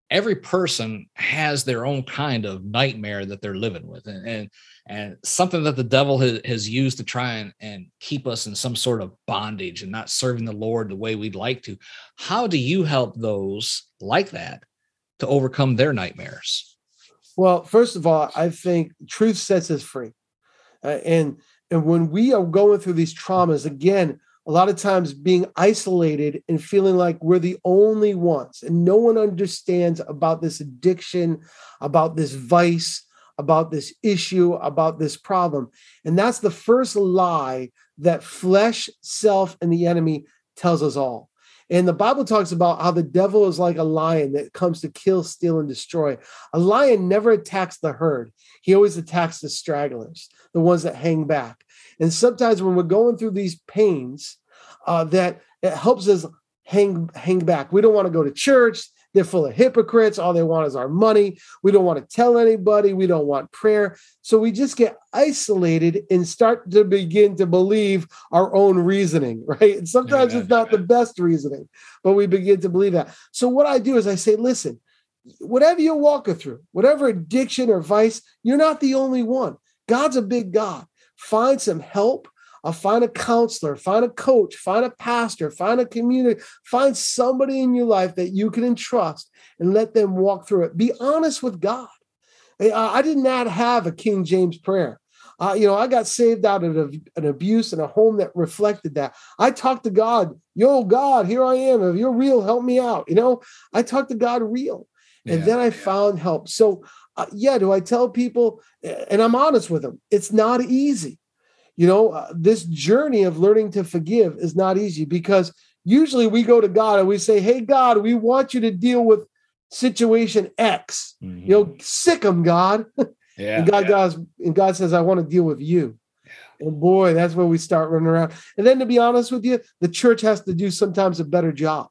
every 0.09 0.35
person 0.35 1.07
has 1.15 1.63
their 1.63 1.85
own 1.85 2.03
kind 2.03 2.45
of 2.45 2.63
nightmare 2.63 3.25
that 3.25 3.41
they're 3.41 3.55
living 3.55 3.85
with 3.85 4.07
and 4.07 4.27
and, 4.27 4.49
and 4.87 5.17
something 5.23 5.63
that 5.63 5.75
the 5.75 5.83
devil 5.83 6.17
has, 6.17 6.39
has 6.45 6.69
used 6.69 6.97
to 6.97 7.03
try 7.03 7.33
and, 7.33 7.53
and 7.59 7.87
keep 7.99 8.25
us 8.25 8.47
in 8.47 8.55
some 8.55 8.75
sort 8.75 9.01
of 9.01 9.13
bondage 9.25 9.83
and 9.83 9.91
not 9.91 10.09
serving 10.09 10.45
the 10.45 10.53
lord 10.53 10.89
the 10.89 10.95
way 10.95 11.15
we'd 11.15 11.35
like 11.35 11.61
to. 11.63 11.77
How 12.15 12.47
do 12.47 12.57
you 12.57 12.83
help 12.83 13.15
those 13.15 13.83
like 13.99 14.29
that 14.31 14.63
to 15.19 15.27
overcome 15.27 15.75
their 15.75 15.93
nightmares? 15.93 16.77
Well 17.35 17.63
first 17.63 17.95
of 17.95 18.07
all 18.07 18.31
i 18.35 18.49
think 18.49 18.93
truth 19.09 19.37
sets 19.37 19.69
us 19.71 19.83
free. 19.83 20.11
Uh, 20.83 20.99
and 21.05 21.37
and 21.69 21.83
when 21.83 22.09
we 22.09 22.33
are 22.33 22.45
going 22.45 22.79
through 22.79 22.93
these 22.93 23.17
traumas 23.17 23.65
again 23.65 24.19
a 24.47 24.51
lot 24.51 24.69
of 24.69 24.77
times 24.77 25.13
being 25.13 25.45
isolated 25.57 26.41
and 26.47 26.63
feeling 26.63 26.95
like 26.95 27.21
we're 27.21 27.37
the 27.37 27.57
only 27.65 28.15
ones 28.15 28.63
and 28.63 28.85
no 28.85 28.95
one 28.95 29.17
understands 29.17 30.01
about 30.07 30.41
this 30.41 30.61
addiction, 30.61 31.41
about 31.81 32.15
this 32.15 32.31
vice, 32.31 33.05
about 33.37 33.71
this 33.71 33.93
issue, 34.01 34.53
about 34.53 34.99
this 34.99 35.17
problem. 35.17 35.69
And 36.05 36.17
that's 36.17 36.39
the 36.39 36.49
first 36.49 36.95
lie 36.95 37.71
that 37.99 38.23
flesh, 38.23 38.89
self, 39.01 39.57
and 39.61 39.71
the 39.71 39.85
enemy 39.85 40.25
tells 40.55 40.81
us 40.81 40.95
all. 40.95 41.29
And 41.69 41.85
the 41.85 41.93
Bible 41.93 42.23
talks 42.23 42.53
about 42.53 42.81
how 42.81 42.91
the 42.91 43.03
devil 43.03 43.47
is 43.47 43.59
like 43.59 43.77
a 43.77 43.83
lion 43.83 44.31
that 44.33 44.53
comes 44.53 44.79
to 44.81 44.89
kill, 44.89 45.23
steal, 45.23 45.59
and 45.59 45.67
destroy. 45.67 46.17
A 46.53 46.59
lion 46.59 47.09
never 47.09 47.31
attacks 47.31 47.77
the 47.77 47.91
herd, 47.91 48.31
he 48.61 48.73
always 48.73 48.95
attacks 48.95 49.39
the 49.39 49.49
stragglers, 49.49 50.29
the 50.53 50.61
ones 50.61 50.83
that 50.83 50.95
hang 50.95 51.25
back. 51.25 51.63
And 51.99 52.13
sometimes 52.13 52.61
when 52.61 52.75
we're 52.75 52.83
going 52.83 53.17
through 53.17 53.31
these 53.31 53.59
pains, 53.67 54.37
uh, 54.85 55.03
that 55.05 55.41
it 55.61 55.73
helps 55.73 56.07
us 56.07 56.25
hang 56.63 57.09
hang 57.15 57.39
back. 57.39 57.71
We 57.71 57.81
don't 57.81 57.93
want 57.93 58.07
to 58.07 58.13
go 58.13 58.23
to 58.23 58.31
church. 58.31 58.83
They're 59.13 59.23
full 59.23 59.45
of 59.45 59.53
hypocrites. 59.53 60.19
All 60.19 60.33
they 60.33 60.43
want 60.43 60.67
is 60.67 60.75
our 60.75 60.89
money. 60.89 61.39
We 61.63 61.71
don't 61.71 61.85
want 61.85 61.97
to 61.97 62.15
tell 62.15 62.37
anybody. 62.37 62.93
We 62.93 63.07
don't 63.07 63.25
want 63.25 63.51
prayer. 63.51 63.97
So 64.21 64.37
we 64.37 64.51
just 64.51 64.77
get 64.77 64.97
isolated 65.13 66.03
and 66.11 66.27
start 66.27 66.69
to 66.71 66.83
begin 66.83 67.35
to 67.37 67.47
believe 67.47 68.07
our 68.31 68.53
own 68.53 68.77
reasoning, 68.77 69.43
right? 69.47 69.77
And 69.77 69.89
sometimes 69.89 70.33
it's 70.33 70.49
not 70.49 70.71
the 70.71 70.77
best 70.77 71.19
reasoning, 71.19 71.67
but 72.03 72.13
we 72.13 72.27
begin 72.27 72.61
to 72.61 72.69
believe 72.69 72.93
that. 72.93 73.15
So 73.31 73.47
what 73.47 73.65
I 73.65 73.79
do 73.79 73.97
is 73.97 74.07
I 74.07 74.15
say, 74.15 74.35
listen, 74.35 74.79
whatever 75.39 75.81
you're 75.81 75.95
walking 75.95 76.35
through, 76.35 76.61
whatever 76.71 77.07
addiction 77.07 77.69
or 77.69 77.81
vice, 77.81 78.21
you're 78.43 78.57
not 78.57 78.81
the 78.81 78.95
only 78.95 79.23
one. 79.23 79.57
God's 79.87 80.17
a 80.17 80.21
big 80.21 80.51
God 80.51 80.85
find 81.17 81.59
some 81.61 81.79
help. 81.79 82.27
Uh, 82.63 82.71
find 82.71 83.03
a 83.03 83.07
counselor, 83.07 83.75
find 83.75 84.03
a 84.03 84.09
coach, 84.09 84.55
find 84.55 84.83
a 84.83 84.89
pastor, 84.89 85.49
find 85.51 85.79
a 85.79 85.85
community, 85.85 86.41
find 86.65 86.97
somebody 86.97 87.61
in 87.61 87.73
your 87.75 87.85
life 87.85 88.15
that 88.15 88.29
you 88.29 88.49
can 88.49 88.63
entrust 88.63 89.29
and 89.59 89.73
let 89.73 89.93
them 89.93 90.15
walk 90.15 90.47
through 90.47 90.63
it. 90.63 90.75
Be 90.75 90.91
honest 90.99 91.43
with 91.43 91.61
God. 91.61 91.87
I 92.59 93.01
did 93.03 93.19
not 93.19 93.47
have 93.47 93.85
a 93.85 93.91
King 93.91 94.25
James 94.25 94.57
prayer. 94.57 94.99
Uh, 95.39 95.53
you 95.53 95.67
know, 95.67 95.75
I 95.75 95.85
got 95.85 96.07
saved 96.07 96.45
out 96.45 96.63
of 96.63 96.75
an 97.15 97.25
abuse 97.25 97.71
in 97.71 97.79
a 97.79 97.87
home 97.87 98.17
that 98.17 98.35
reflected 98.35 98.95
that. 98.95 99.15
I 99.37 99.51
talked 99.51 99.83
to 99.83 99.91
God, 99.91 100.33
yo, 100.55 100.83
God, 100.83 101.27
here 101.27 101.45
I 101.45 101.53
am. 101.55 101.83
If 101.83 101.95
you're 101.95 102.11
real, 102.11 102.41
help 102.41 102.63
me 102.63 102.79
out. 102.79 103.05
You 103.07 103.15
know, 103.15 103.41
I 103.71 103.83
talked 103.83 104.09
to 104.09 104.15
God 104.15 104.41
real. 104.41 104.87
And 105.27 105.41
yeah, 105.41 105.45
then 105.45 105.59
I 105.59 105.65
yeah. 105.65 105.69
found 105.71 106.19
help. 106.19 106.49
So 106.49 106.83
uh, 107.17 107.25
yeah, 107.33 107.57
do 107.57 107.71
I 107.71 107.79
tell 107.79 108.09
people, 108.09 108.61
and 108.83 109.21
I'm 109.21 109.35
honest 109.35 109.69
with 109.69 109.81
them, 109.81 109.99
it's 110.11 110.31
not 110.31 110.61
easy. 110.61 111.19
You 111.75 111.87
know, 111.87 112.09
uh, 112.09 112.31
this 112.33 112.63
journey 112.63 113.23
of 113.23 113.37
learning 113.37 113.71
to 113.71 113.83
forgive 113.83 114.37
is 114.37 114.55
not 114.55 114.77
easy 114.77 115.05
because 115.05 115.53
usually 115.83 116.27
we 116.27 116.43
go 116.43 116.59
to 116.59 116.67
God 116.67 116.99
and 116.99 117.07
we 117.07 117.17
say, 117.17 117.39
Hey, 117.39 117.61
God, 117.61 117.99
we 117.99 118.15
want 118.15 118.53
you 118.53 118.61
to 118.61 118.71
deal 118.71 119.03
with 119.03 119.27
situation 119.69 120.49
X. 120.57 121.15
Mm-hmm. 121.23 121.45
You 121.45 121.49
know, 121.49 121.75
sick 121.79 122.21
them, 122.21 122.43
God. 122.43 122.85
Yeah, 123.39 123.59
and 123.59 123.69
God, 123.69 123.83
yeah. 123.83 123.89
God's, 123.89 124.15
and 124.39 124.55
God 124.55 124.75
says, 124.75 124.93
I 124.93 125.01
want 125.01 125.19
to 125.19 125.23
deal 125.23 125.43
with 125.43 125.61
you. 125.61 125.99
Yeah. 126.25 126.31
And 126.67 126.79
boy, 126.79 127.13
that's 127.13 127.35
where 127.35 127.45
we 127.45 127.59
start 127.59 127.91
running 127.91 128.07
around. 128.07 128.33
And 128.57 128.65
then 128.65 128.79
to 128.79 128.85
be 128.87 128.97
honest 128.97 129.31
with 129.31 129.45
you, 129.45 129.59
the 129.79 129.87
church 129.87 130.21
has 130.21 130.41
to 130.45 130.55
do 130.55 130.71
sometimes 130.71 131.19
a 131.19 131.23
better 131.23 131.51
job. 131.51 131.89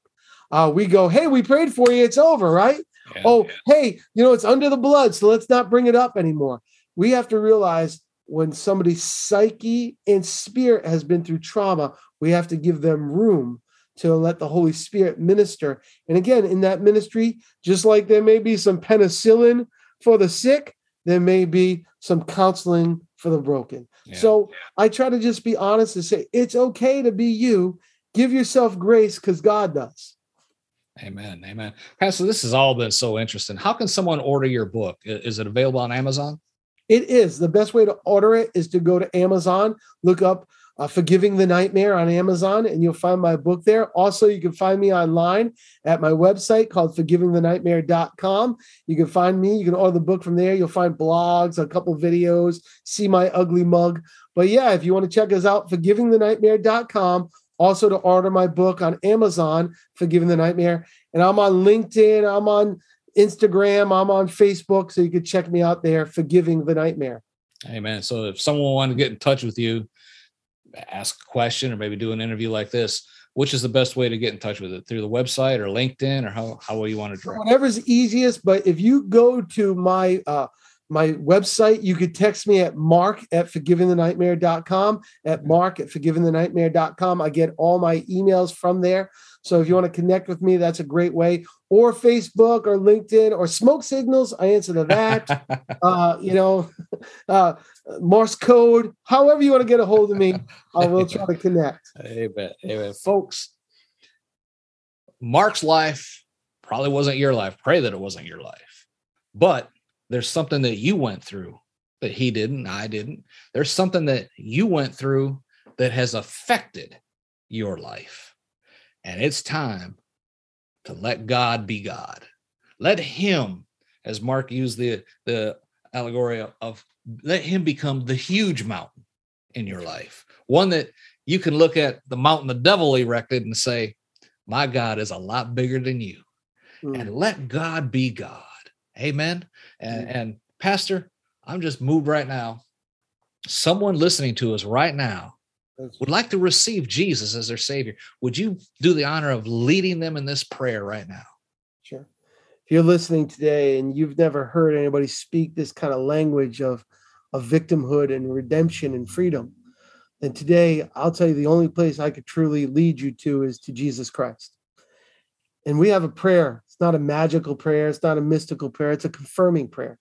Uh, 0.51 0.73
we 0.75 0.87
go, 0.87 1.07
hey, 1.09 1.29
we 1.29 1.45
prayed 1.45 1.73
for 1.73 1.93
you, 1.93 2.03
it's 2.03 2.19
over, 2.19 2.51
right? 2.51 2.81
Yeah, 3.15 3.23
oh, 3.25 3.49
hey, 3.67 4.01
you 4.15 4.23
know, 4.23 4.33
it's 4.33 4.45
under 4.45 4.69
the 4.69 4.77
blood, 4.77 5.15
so 5.15 5.29
let's 5.29 5.49
not 5.49 5.71
bring 5.71 5.87
it 5.87 5.95
up 5.95 6.17
anymore. 6.17 6.61
We 6.97 7.11
have 7.11 7.29
to 7.29 7.39
realize 7.39 8.01
when 8.27 8.53
somebody's 8.53 9.03
psyche 9.03 9.97
and 10.07 10.25
spirit 10.25 10.85
has 10.87 11.05
been 11.05 11.25
through 11.25 11.39
trauma, 11.39 11.95
we 12.21 12.31
have 12.31 12.49
to 12.49 12.57
give 12.57 12.81
them 12.81 13.11
room 13.11 13.61
to 13.99 14.15
let 14.15 14.39
the 14.39 14.49
Holy 14.49 14.73
Spirit 14.73 15.19
minister. 15.19 15.83
And 16.09 16.19
again, 16.19 16.45
in 16.45 16.61
that 16.63 16.83
ministry, 16.83 17.39
just 17.65 17.85
like 17.85 18.09
there 18.09 18.23
may 18.23 18.39
be 18.39 18.57
some 18.57 18.81
penicillin 18.81 19.67
for 20.03 20.19
the 20.19 20.29
sick, 20.29 20.75
there 21.05 21.21
may 21.21 21.45
be 21.45 21.87
some 22.01 22.23
counseling 22.25 23.01
for 23.17 23.31
the 23.31 23.39
broken. 23.39 23.89
Yeah. 24.05 24.19
So 24.19 24.51
I 24.77 24.89
try 24.89 25.09
to 25.09 25.19
just 25.19 25.45
be 25.45 25.57
honest 25.57 25.97
and 25.97 26.05
say, 26.05 26.27
it's 26.33 26.55
okay 26.55 27.03
to 27.03 27.13
be 27.13 27.27
you. 27.27 27.79
Give 28.13 28.33
yourself 28.33 28.79
grace 28.79 29.17
because 29.17 29.41
God 29.41 29.75
does. 29.75 30.16
Amen. 31.03 31.43
Amen. 31.47 31.73
Pastor, 32.01 32.25
this 32.25 32.43
has 32.43 32.55
all 32.55 32.75
been 32.75 32.91
so 32.91 33.19
interesting. 33.19 33.57
How 33.57 33.73
can 33.73 33.89
someone 33.89 34.21
order 34.21 34.47
your 34.47 34.65
book? 34.65 34.99
Is 35.05 35.39
it 35.39 35.47
available 35.47 35.81
on 35.81 35.93
Amazon? 35.93 36.41
It 36.89 37.11
is. 37.11 37.39
The 37.39 37.49
best 37.49 37.75
way 37.75 37.85
to 37.85 37.95
order 38.05 38.35
it 38.35 38.51
is 38.55 38.69
to 38.69 38.81
go 38.81 38.99
to 38.99 39.15
Amazon, 39.17 39.77
look 40.03 40.23
up 40.23 40.49
uh, 40.79 40.87
Forgiving 40.87 41.37
the 41.37 41.47
Nightmare 41.47 41.95
on 41.95 42.09
Amazon, 42.09 42.67
and 42.67 42.83
you'll 42.83 42.93
find 42.93 43.21
my 43.21 43.37
book 43.37 43.65
there. 43.65 43.87
Also, 43.93 44.27
you 44.27 44.41
can 44.41 44.53
find 44.53 44.81
me 44.81 44.93
online 44.93 45.53
at 45.85 46.01
my 46.01 46.11
website 46.11 46.69
called 46.69 46.95
forgivingthenightmare.com. 46.97 48.57
You 48.87 48.97
can 48.97 49.07
find 49.07 49.41
me, 49.41 49.57
you 49.57 49.65
can 49.65 49.75
order 49.75 49.93
the 49.93 50.01
book 50.01 50.23
from 50.23 50.37
there. 50.37 50.55
You'll 50.55 50.69
find 50.69 50.95
blogs, 50.95 51.59
a 51.59 51.67
couple 51.67 51.97
videos, 51.97 52.63
see 52.85 53.09
my 53.09 53.31
ugly 53.31 53.65
mug. 53.65 54.03
But 54.35 54.49
yeah, 54.49 54.73
if 54.73 54.85
you 54.85 54.93
want 54.93 55.11
to 55.11 55.15
check 55.15 55.33
us 55.33 55.47
out, 55.47 55.71
forgivingthenightmare.com. 55.71 57.31
Also, 57.59 57.89
to 57.89 57.97
order 57.97 58.31
my 58.31 58.47
book 58.47 58.83
on 58.83 58.99
Amazon, 59.03 59.75
Forgiving 59.95 60.29
the 60.29 60.37
Nightmare. 60.37 60.87
And 61.15 61.23
I'm 61.23 61.39
on 61.39 61.65
LinkedIn, 61.65 62.25
I'm 62.25 62.49
on 62.49 62.81
Instagram, 63.17 63.85
I'm 63.99 64.11
on 64.11 64.29
Facebook. 64.29 64.93
So 64.93 65.01
you 65.01 65.11
can 65.11 65.25
check 65.25 65.51
me 65.51 65.63
out 65.63 65.83
there, 65.83 66.05
Forgiving 66.05 66.65
the 66.65 66.75
Nightmare. 66.75 67.23
Amen. 67.67 68.03
So 68.03 68.27
if 68.27 68.41
someone 68.41 68.75
wanted 68.75 68.93
to 68.93 68.99
get 68.99 69.13
in 69.13 69.19
touch 69.19 69.43
with 69.43 69.59
you, 69.59 69.89
ask 70.91 71.17
a 71.23 71.31
question 71.31 71.73
or 71.73 71.77
maybe 71.77 71.97
do 71.97 72.13
an 72.13 72.21
interview 72.21 72.51
like 72.51 72.71
this, 72.71 73.09
which 73.33 73.55
is 73.55 73.63
the 73.63 73.69
best 73.69 73.97
way 73.97 74.09
to 74.09 74.19
get 74.19 74.35
in 74.35 74.39
touch 74.39 74.61
with 74.61 74.73
it 74.73 74.87
through 74.87 75.01
the 75.01 75.09
website 75.09 75.59
or 75.59 75.67
LinkedIn 75.67 76.27
or 76.27 76.31
how, 76.31 76.59
how 76.63 76.77
will 76.77 76.89
you 76.89 76.99
want 76.99 77.15
to 77.15 77.21
direct? 77.21 77.39
Whatever's 77.39 77.87
easiest. 77.89 78.45
But 78.45 78.67
if 78.67 78.79
you 78.79 79.05
go 79.05 79.41
to 79.41 79.75
my, 79.75 80.23
uh, 80.27 80.49
my 80.89 81.13
website, 81.13 81.83
you 81.83 81.97
could 81.97 82.15
text 82.15 82.47
me 82.47 82.61
at 82.61 82.77
mark 82.77 83.25
at 83.33 83.47
forgivingthenightmare.com, 83.47 85.01
at 85.25 85.45
mark 85.45 85.81
at 85.81 85.89
forgivingthenightmare.com. 85.89 87.21
I 87.21 87.31
get 87.31 87.55
all 87.57 87.79
my 87.79 88.01
emails 88.03 88.55
from 88.55 88.81
there. 88.81 89.11
So 89.43 89.61
if 89.61 89.69
you 89.69 89.75
want 89.75 89.87
to 89.87 90.01
connect 90.01 90.29
with 90.29 90.43
me, 90.43 90.57
that's 90.57 90.81
a 90.81 90.85
great 90.85 91.15
way. 91.15 91.45
Or 91.71 91.93
Facebook 91.93 92.67
or 92.67 92.79
LinkedIn 92.79 93.37
or 93.37 93.47
smoke 93.47 93.83
signals, 93.83 94.33
I 94.33 94.47
answer 94.47 94.75
to 94.75 94.85
that. 94.85 95.65
uh, 95.83 96.19
you 96.21 96.35
know, 96.35 96.71
uh, 97.29 97.55
Morse 98.01 98.37
code, 98.37 98.93
however 99.05 99.43
you 99.43 99.51
want 99.51 99.63
to 99.63 99.69
get 99.69 99.81
a 99.81 99.87
hold 99.87 100.11
of 100.11 100.17
me, 100.17 100.35
I 100.75 100.87
will 100.87 101.07
try 101.07 101.27
to 101.27 101.35
connect. 101.35 101.91
Amen. 102.01 102.51
Amen. 102.65 102.93
Folks, 102.93 103.51
Mark's 105.21 105.65
life 105.65 106.25
probably 106.63 106.91
wasn't 106.91 107.17
your 107.17 107.35
life. 107.35 107.57
Pray 107.59 107.81
that 107.81 107.93
it 107.93 108.01
wasn't 108.01 108.27
your 108.27 108.41
life. 108.41 108.87
But 109.35 109.71
there's 110.11 110.29
something 110.29 110.63
that 110.63 110.77
you 110.77 110.97
went 110.97 111.23
through 111.23 111.59
that 112.01 112.13
he 112.13 112.31
didn't, 112.31 112.67
I 112.67 112.87
didn't. 112.87 113.25
There's 113.55 113.71
something 113.71 114.05
that 114.07 114.29
you 114.37 114.67
went 114.67 114.95
through 114.95 115.43
that 115.79 115.93
has 115.93 116.15
affected 116.15 116.99
your 117.49 117.79
life. 117.79 118.35
And 119.05 119.23
it's 119.23 119.43
time 119.43 119.97
to 120.85 120.93
let 120.93 121.27
God 121.27 121.67
be 121.67 121.81
God. 121.81 122.25
Let 122.79 122.99
him, 122.99 123.67
as 124.05 124.21
Mark 124.21 124.51
used 124.51 124.79
the, 124.79 125.05
the 125.25 125.59
allegory 125.93 126.45
of, 126.61 126.85
let 127.23 127.43
him 127.43 127.65
become 127.65 128.05
the 128.05 128.15
huge 128.15 128.65
mountain 128.65 129.05
in 129.55 129.67
your 129.67 129.83
life. 129.83 130.25
One 130.47 130.69
that 130.71 130.91
you 131.25 131.39
can 131.39 131.57
look 131.57 131.77
at 131.77 132.01
the 132.09 132.17
mountain 132.17 132.47
the 132.47 132.55
devil 132.55 132.95
erected 132.95 133.45
and 133.45 133.57
say, 133.57 133.97
My 134.47 134.67
God 134.67 134.99
is 134.99 135.11
a 135.11 135.19
lot 135.19 135.55
bigger 135.55 135.79
than 135.79 136.01
you. 136.01 136.23
Mm. 136.83 137.01
And 137.01 137.15
let 137.15 137.49
God 137.49 137.91
be 137.91 138.11
God. 138.11 138.43
Amen. 138.99 139.47
And, 139.81 140.09
and 140.09 140.37
Pastor, 140.59 141.11
I'm 141.45 141.61
just 141.61 141.81
moved 141.81 142.07
right 142.07 142.27
now. 142.27 142.61
Someone 143.47 143.97
listening 143.97 144.35
to 144.37 144.55
us 144.55 144.65
right 144.65 144.95
now 144.95 145.37
would 146.01 146.09
like 146.09 146.31
to 146.31 146.39
receive 146.39 146.89
Jesus 146.89 147.35
as 147.35 147.49
their 147.49 147.57
Savior, 147.57 147.97
would 148.21 148.37
you 148.37 148.59
do 148.81 148.95
the 148.95 149.05
honor 149.05 149.31
of 149.31 149.47
leading 149.47 150.01
them 150.01 150.17
in 150.17 150.25
this 150.25 150.43
prayer 150.43 150.85
right 150.85 151.09
now? 151.09 151.25
Sure. 151.83 152.07
If 152.65 152.71
you're 152.71 152.83
listening 152.83 153.29
today 153.29 153.79
and 153.79 153.97
you've 153.97 154.19
never 154.19 154.45
heard 154.45 154.75
anybody 154.75 155.07
speak 155.07 155.55
this 155.55 155.73
kind 155.73 155.93
of 155.93 156.01
language 156.01 156.63
of, 156.63 156.85
of 157.33 157.45
victimhood 157.45 158.15
and 158.15 158.33
redemption 158.33 158.95
and 158.95 159.09
freedom, 159.09 159.53
then 160.21 160.33
today 160.33 160.89
I'll 160.95 161.13
tell 161.13 161.29
you 161.29 161.35
the 161.35 161.47
only 161.47 161.69
place 161.69 161.99
I 161.99 162.11
could 162.11 162.27
truly 162.27 162.67
lead 162.67 162.99
you 162.99 163.13
to 163.13 163.43
is 163.43 163.59
to 163.61 163.73
Jesus 163.73 164.09
Christ. 164.11 164.53
And 165.67 165.79
we 165.79 165.91
have 165.91 166.05
a 166.05 166.09
prayer. 166.09 166.63
It's 166.77 166.83
not 166.83 166.95
a 166.95 166.99
magical 166.99 167.57
prayer, 167.57 167.89
it's 167.89 168.03
not 168.03 168.19
a 168.19 168.21
mystical 168.21 168.69
prayer, 168.69 168.93
it's 168.93 169.07
a 169.07 169.09
confirming 169.09 169.69
prayer 169.69 169.99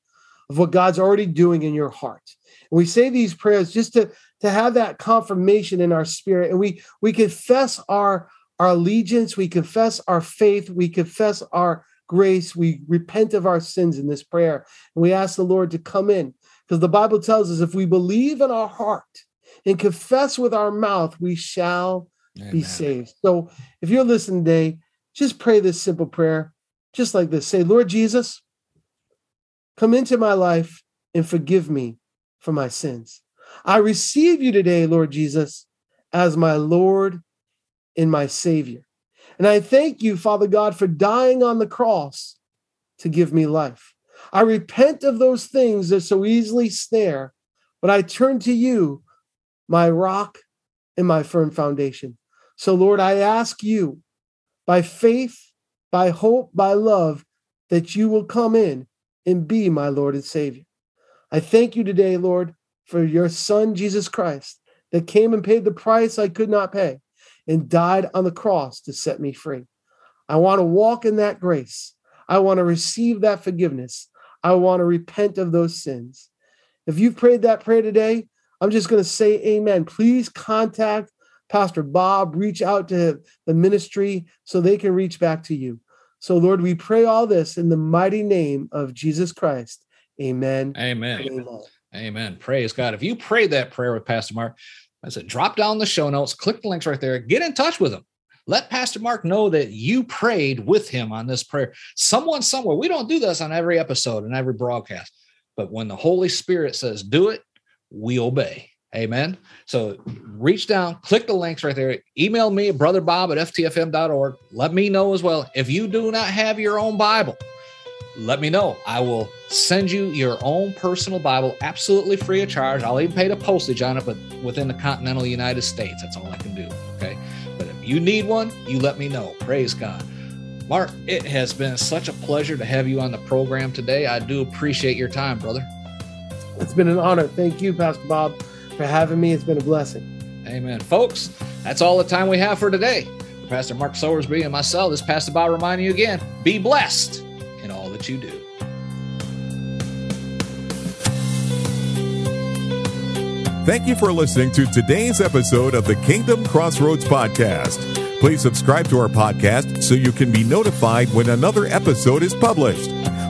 of 0.50 0.58
what 0.58 0.72
God's 0.72 1.00
already 1.00 1.26
doing 1.26 1.64
in 1.64 1.74
your 1.74 1.88
heart. 1.88 2.30
And 2.70 2.78
we 2.78 2.86
say 2.86 3.08
these 3.08 3.34
prayers 3.34 3.72
just 3.72 3.94
to 3.94 4.12
to 4.42 4.50
have 4.50 4.74
that 4.74 4.98
confirmation 4.98 5.80
in 5.80 5.94
our 5.94 6.04
spirit. 6.04 6.52
And 6.52 6.60
we 6.60 6.84
we 7.02 7.14
confess 7.14 7.80
our 7.88 8.28
our 8.60 8.68
allegiance. 8.68 9.38
We 9.38 9.48
confess 9.48 10.02
our 10.06 10.20
faith. 10.20 10.70
We 10.70 10.90
confess 10.90 11.42
our 11.54 11.86
grace. 12.08 12.58
We 12.58 12.82
repent 12.90 13.34
of 13.34 13.46
our 13.46 13.62
sins 13.62 13.98
in 13.98 14.10
this 14.10 14.24
prayer. 14.24 14.66
And 14.98 15.02
we 15.02 15.14
ask 15.14 15.38
the 15.38 15.44
lord 15.44 15.72
to 15.72 15.80
come 15.80 16.10
in. 16.10 16.34
Because 16.68 16.82
the 16.82 16.90
bible 16.90 17.22
tells 17.22 17.50
us 17.50 17.62
if 17.62 17.74
we 17.74 17.86
believe 17.86 18.42
in 18.42 18.52
our 18.52 18.68
heart 18.68 19.24
and 19.66 19.80
confess 19.80 20.38
with 20.38 20.54
our 20.54 20.72
mouth 20.72 21.16
we 21.22 21.36
shall 21.36 22.10
Amen. 22.38 22.52
be 22.52 22.64
saved. 22.64 23.14
So 23.24 23.50
if 23.82 23.90
you're 23.90 24.04
listening 24.04 24.44
today 24.44 24.80
just 25.14 25.40
pray 25.40 25.62
this 25.62 25.82
simple 25.82 26.08
prayer 26.08 26.54
just 26.96 27.14
like 27.14 27.30
this 27.30 27.46
say 27.46 27.64
lord 27.64 27.88
jesus 27.88 28.42
come 29.78 29.94
into 29.94 30.18
my 30.18 30.34
life 30.34 30.84
and 31.14 31.28
forgive 31.28 31.70
me 31.70 31.98
for 32.40 32.52
my 32.52 32.68
sins 32.68 33.22
I 33.64 33.78
receive 33.78 34.42
you 34.42 34.52
today, 34.52 34.86
Lord 34.86 35.12
Jesus, 35.12 35.66
as 36.12 36.36
my 36.36 36.54
Lord 36.54 37.22
and 37.98 38.12
my 38.12 38.28
Savior. 38.28 38.86
And 39.38 39.48
I 39.48 39.60
thank 39.60 40.02
you, 40.02 40.18
Father 40.18 40.48
God, 40.48 40.76
for 40.76 40.88
dying 40.88 41.44
on 41.44 41.60
the 41.60 41.68
cross 41.68 42.38
to 43.00 43.10
give 43.10 43.34
me 43.34 43.46
life. 43.46 43.94
I 44.32 44.42
repent 44.42 45.04
of 45.04 45.20
those 45.20 45.46
things 45.46 45.90
that 45.90 46.02
so 46.02 46.26
easily 46.26 46.70
snare, 46.70 47.34
but 47.82 47.92
I 47.92 48.02
turn 48.02 48.40
to 48.40 48.54
you, 48.54 49.04
my 49.68 49.90
rock 49.90 50.40
and 50.96 51.06
my 51.06 51.24
firm 51.24 51.52
foundation. 51.52 52.18
So, 52.56 52.74
Lord, 52.76 53.00
I 53.00 53.16
ask 53.16 53.62
you 53.62 54.00
by 54.66 54.82
faith, 54.82 55.38
by 55.96 56.10
hope, 56.10 56.50
by 56.54 56.74
love, 56.74 57.24
that 57.70 57.96
you 57.96 58.10
will 58.10 58.26
come 58.26 58.54
in 58.54 58.86
and 59.26 59.48
be 59.48 59.70
my 59.70 59.88
Lord 59.88 60.14
and 60.14 60.26
Savior. 60.26 60.66
I 61.32 61.40
thank 61.40 61.78
you 61.78 61.86
today, 61.86 62.18
Lord, 62.18 62.54
for 62.84 63.02
your 63.02 63.30
son, 63.30 63.76
Jesus 63.76 64.10
Christ, 64.10 64.60
that 64.92 65.08
came 65.08 65.34
and 65.34 65.42
paid 65.42 65.64
the 65.64 65.72
price 65.72 66.20
I 66.20 66.28
could 66.28 66.50
not 66.50 66.74
pay 66.74 67.00
and 67.48 67.70
died 67.70 68.10
on 68.14 68.26
the 68.26 68.32
cross 68.34 68.82
to 68.82 68.92
set 68.92 69.22
me 69.22 69.32
free. 69.32 69.64
I 70.28 70.36
want 70.36 70.60
to 70.60 70.66
walk 70.66 71.06
in 71.06 71.16
that 71.16 71.40
grace. 71.40 71.94
I 72.28 72.40
want 72.40 72.58
to 72.58 72.66
receive 72.66 73.22
that 73.22 73.42
forgiveness. 73.42 74.10
I 74.44 74.52
want 74.56 74.82
to 74.82 74.84
repent 74.84 75.38
of 75.38 75.54
those 75.54 75.82
sins. 75.82 76.30
If 76.88 77.00
you've 77.00 77.16
prayed 77.16 77.44
that 77.44 77.64
prayer 77.64 77.82
today, 77.82 78.28
I'm 78.60 78.70
just 78.70 78.90
going 78.90 79.02
to 79.02 79.10
say 79.10 79.42
amen. 79.42 79.86
Please 79.86 80.28
contact 80.28 81.14
Pastor 81.48 81.84
Bob, 81.84 82.36
reach 82.36 82.62
out 82.62 82.90
to 82.90 83.22
the 83.46 83.54
ministry 83.54 84.26
so 84.44 84.60
they 84.60 84.78
can 84.78 84.94
reach 84.94 85.22
back 85.22 85.44
to 85.44 85.56
you. 85.56 85.80
So, 86.26 86.38
Lord, 86.38 86.60
we 86.60 86.74
pray 86.74 87.06
all 87.06 87.28
this 87.28 87.56
in 87.56 87.70
the 87.70 87.78
mighty 87.78 88.24
name 88.24 88.68
of 88.72 88.96
Jesus 88.96 89.32
Christ. 89.32 89.86
Amen. 90.20 90.74
Amen. 90.76 91.22
amen. 91.22 91.60
Amen. 91.94 92.38
Praise 92.38 92.74
God. 92.74 92.96
If 92.96 93.04
you 93.04 93.16
prayed 93.16 93.52
that 93.52 93.70
prayer 93.70 93.94
with 93.94 94.06
Pastor 94.06 94.34
Mark, 94.34 94.58
I 95.04 95.10
said, 95.10 95.28
drop 95.28 95.56
down 95.56 95.78
the 95.78 95.86
show 95.86 96.10
notes, 96.10 96.34
click 96.34 96.64
the 96.64 96.68
links 96.68 96.88
right 96.88 97.00
there, 97.00 97.20
get 97.20 97.44
in 97.44 97.54
touch 97.54 97.80
with 97.80 97.94
him. 97.94 98.04
Let 98.48 98.72
Pastor 98.72 99.00
Mark 99.00 99.24
know 99.24 99.52
that 99.52 99.70
you 99.70 100.04
prayed 100.04 100.62
with 100.62 100.90
him 100.90 101.12
on 101.12 101.28
this 101.28 101.44
prayer. 101.44 101.76
Someone 101.96 102.42
somewhere, 102.42 102.76
we 102.76 102.88
don't 102.88 103.08
do 103.08 103.20
this 103.20 103.40
on 103.40 103.54
every 103.54 103.78
episode 103.78 104.24
and 104.24 104.34
every 104.34 104.54
broadcast, 104.54 105.16
but 105.56 105.72
when 105.72 105.88
the 105.88 105.96
Holy 105.96 106.30
Spirit 106.30 106.76
says 106.76 107.04
do 107.04 107.30
it, 107.30 107.44
we 107.92 108.18
obey. 108.18 108.72
Amen. 108.96 109.38
So 109.66 109.98
reach 110.38 110.68
down, 110.68 110.96
click 111.04 111.28
the 111.28 111.34
links 111.34 111.64
right 111.64 111.76
there. 111.76 112.00
Email 112.18 112.50
me 112.50 112.70
at 112.70 112.78
brotherbob 112.78 113.36
at 113.36 113.48
ftfm.org. 113.48 114.36
Let 114.52 114.74
me 114.74 114.90
know 114.90 115.14
as 115.14 115.22
well. 115.22 115.50
If 115.56 115.70
you 115.70 115.88
do 115.88 116.12
not 116.12 116.28
have 116.28 116.60
your 116.60 116.80
own 116.80 116.98
Bible, 116.98 117.38
let 118.18 118.40
me 118.40 118.50
know. 118.50 118.78
I 118.88 119.02
will 119.02 119.30
send 119.50 119.92
you 119.92 120.06
your 120.08 120.38
own 120.42 120.74
personal 120.74 121.20
Bible 121.20 121.56
absolutely 121.62 122.16
free 122.16 122.42
of 122.42 122.50
charge. 122.50 122.84
I'll 122.84 123.02
even 123.02 123.16
pay 123.16 123.28
the 123.28 123.36
postage 123.36 123.82
on 123.82 123.98
it, 123.98 124.06
but 124.06 124.18
within 124.42 124.68
the 124.68 124.74
continental 124.74 125.26
United 125.26 125.64
States. 125.64 126.02
That's 126.02 126.16
all 126.16 126.28
I 126.28 126.38
can 126.38 126.56
do. 126.56 126.70
Okay. 126.96 127.18
But 127.58 127.68
if 127.68 127.88
you 127.88 128.00
need 128.00 128.26
one, 128.26 128.52
you 128.68 128.80
let 128.80 128.98
me 128.98 129.10
know. 129.10 129.36
Praise 129.40 129.74
God. 129.74 130.04
Mark, 130.68 130.90
it 131.06 131.24
has 131.24 131.54
been 131.54 131.78
such 131.78 132.08
a 132.08 132.14
pleasure 132.14 132.58
to 132.58 132.66
have 132.66 132.88
you 132.88 133.00
on 133.00 133.12
the 133.12 133.20
program 133.20 133.72
today. 133.72 134.08
I 134.08 134.20
do 134.20 134.42
appreciate 134.42 134.98
your 134.98 135.10
time, 135.10 135.38
brother. 135.38 135.68
It's 136.58 136.74
been 136.74 136.88
an 136.88 136.98
honor. 136.98 137.28
Thank 137.28 137.62
you, 137.62 137.74
Pastor 137.74 138.04
Bob, 138.08 138.34
for 138.76 138.86
having 138.86 139.20
me. 139.20 139.32
It's 139.32 139.44
been 139.44 139.58
a 139.58 139.64
blessing. 139.64 140.44
Amen. 140.48 140.80
Folks, 140.80 141.30
that's 141.64 141.82
all 141.82 141.98
the 141.98 142.04
time 142.04 142.28
we 142.28 142.38
have 142.38 142.60
for 142.60 142.70
today. 142.70 143.08
For 143.42 143.48
Pastor 143.48 143.76
Mark 143.76 143.94
Sowersby 143.94 144.44
and 144.44 144.52
myself, 144.52 144.92
this 144.92 145.02
Pastor 145.02 145.32
Bob 145.32 145.52
reminding 145.52 145.86
you 145.86 145.92
again 145.92 146.22
be 146.44 146.60
blessed 146.60 147.22
in 147.64 147.72
all 147.72 147.90
that 147.90 148.08
you 148.08 148.18
do. 148.18 148.42
Thank 153.66 153.88
you 153.88 153.96
for 153.96 154.14
listening 154.14 154.52
to 154.52 154.68
today's 154.68 155.22
episode 155.22 155.74
of 155.74 155.86
the 155.86 155.96
Kingdom 155.96 156.46
Crossroads 156.46 157.04
Podcast. 157.04 157.80
Please 158.20 158.40
subscribe 158.40 158.88
to 158.90 159.00
our 159.00 159.08
podcast 159.08 159.82
so 159.82 159.96
you 159.96 160.12
can 160.12 160.32
be 160.32 160.44
notified 160.44 161.10
when 161.10 161.30
another 161.30 161.66
episode 161.66 162.22
is 162.22 162.36
published. 162.36 162.92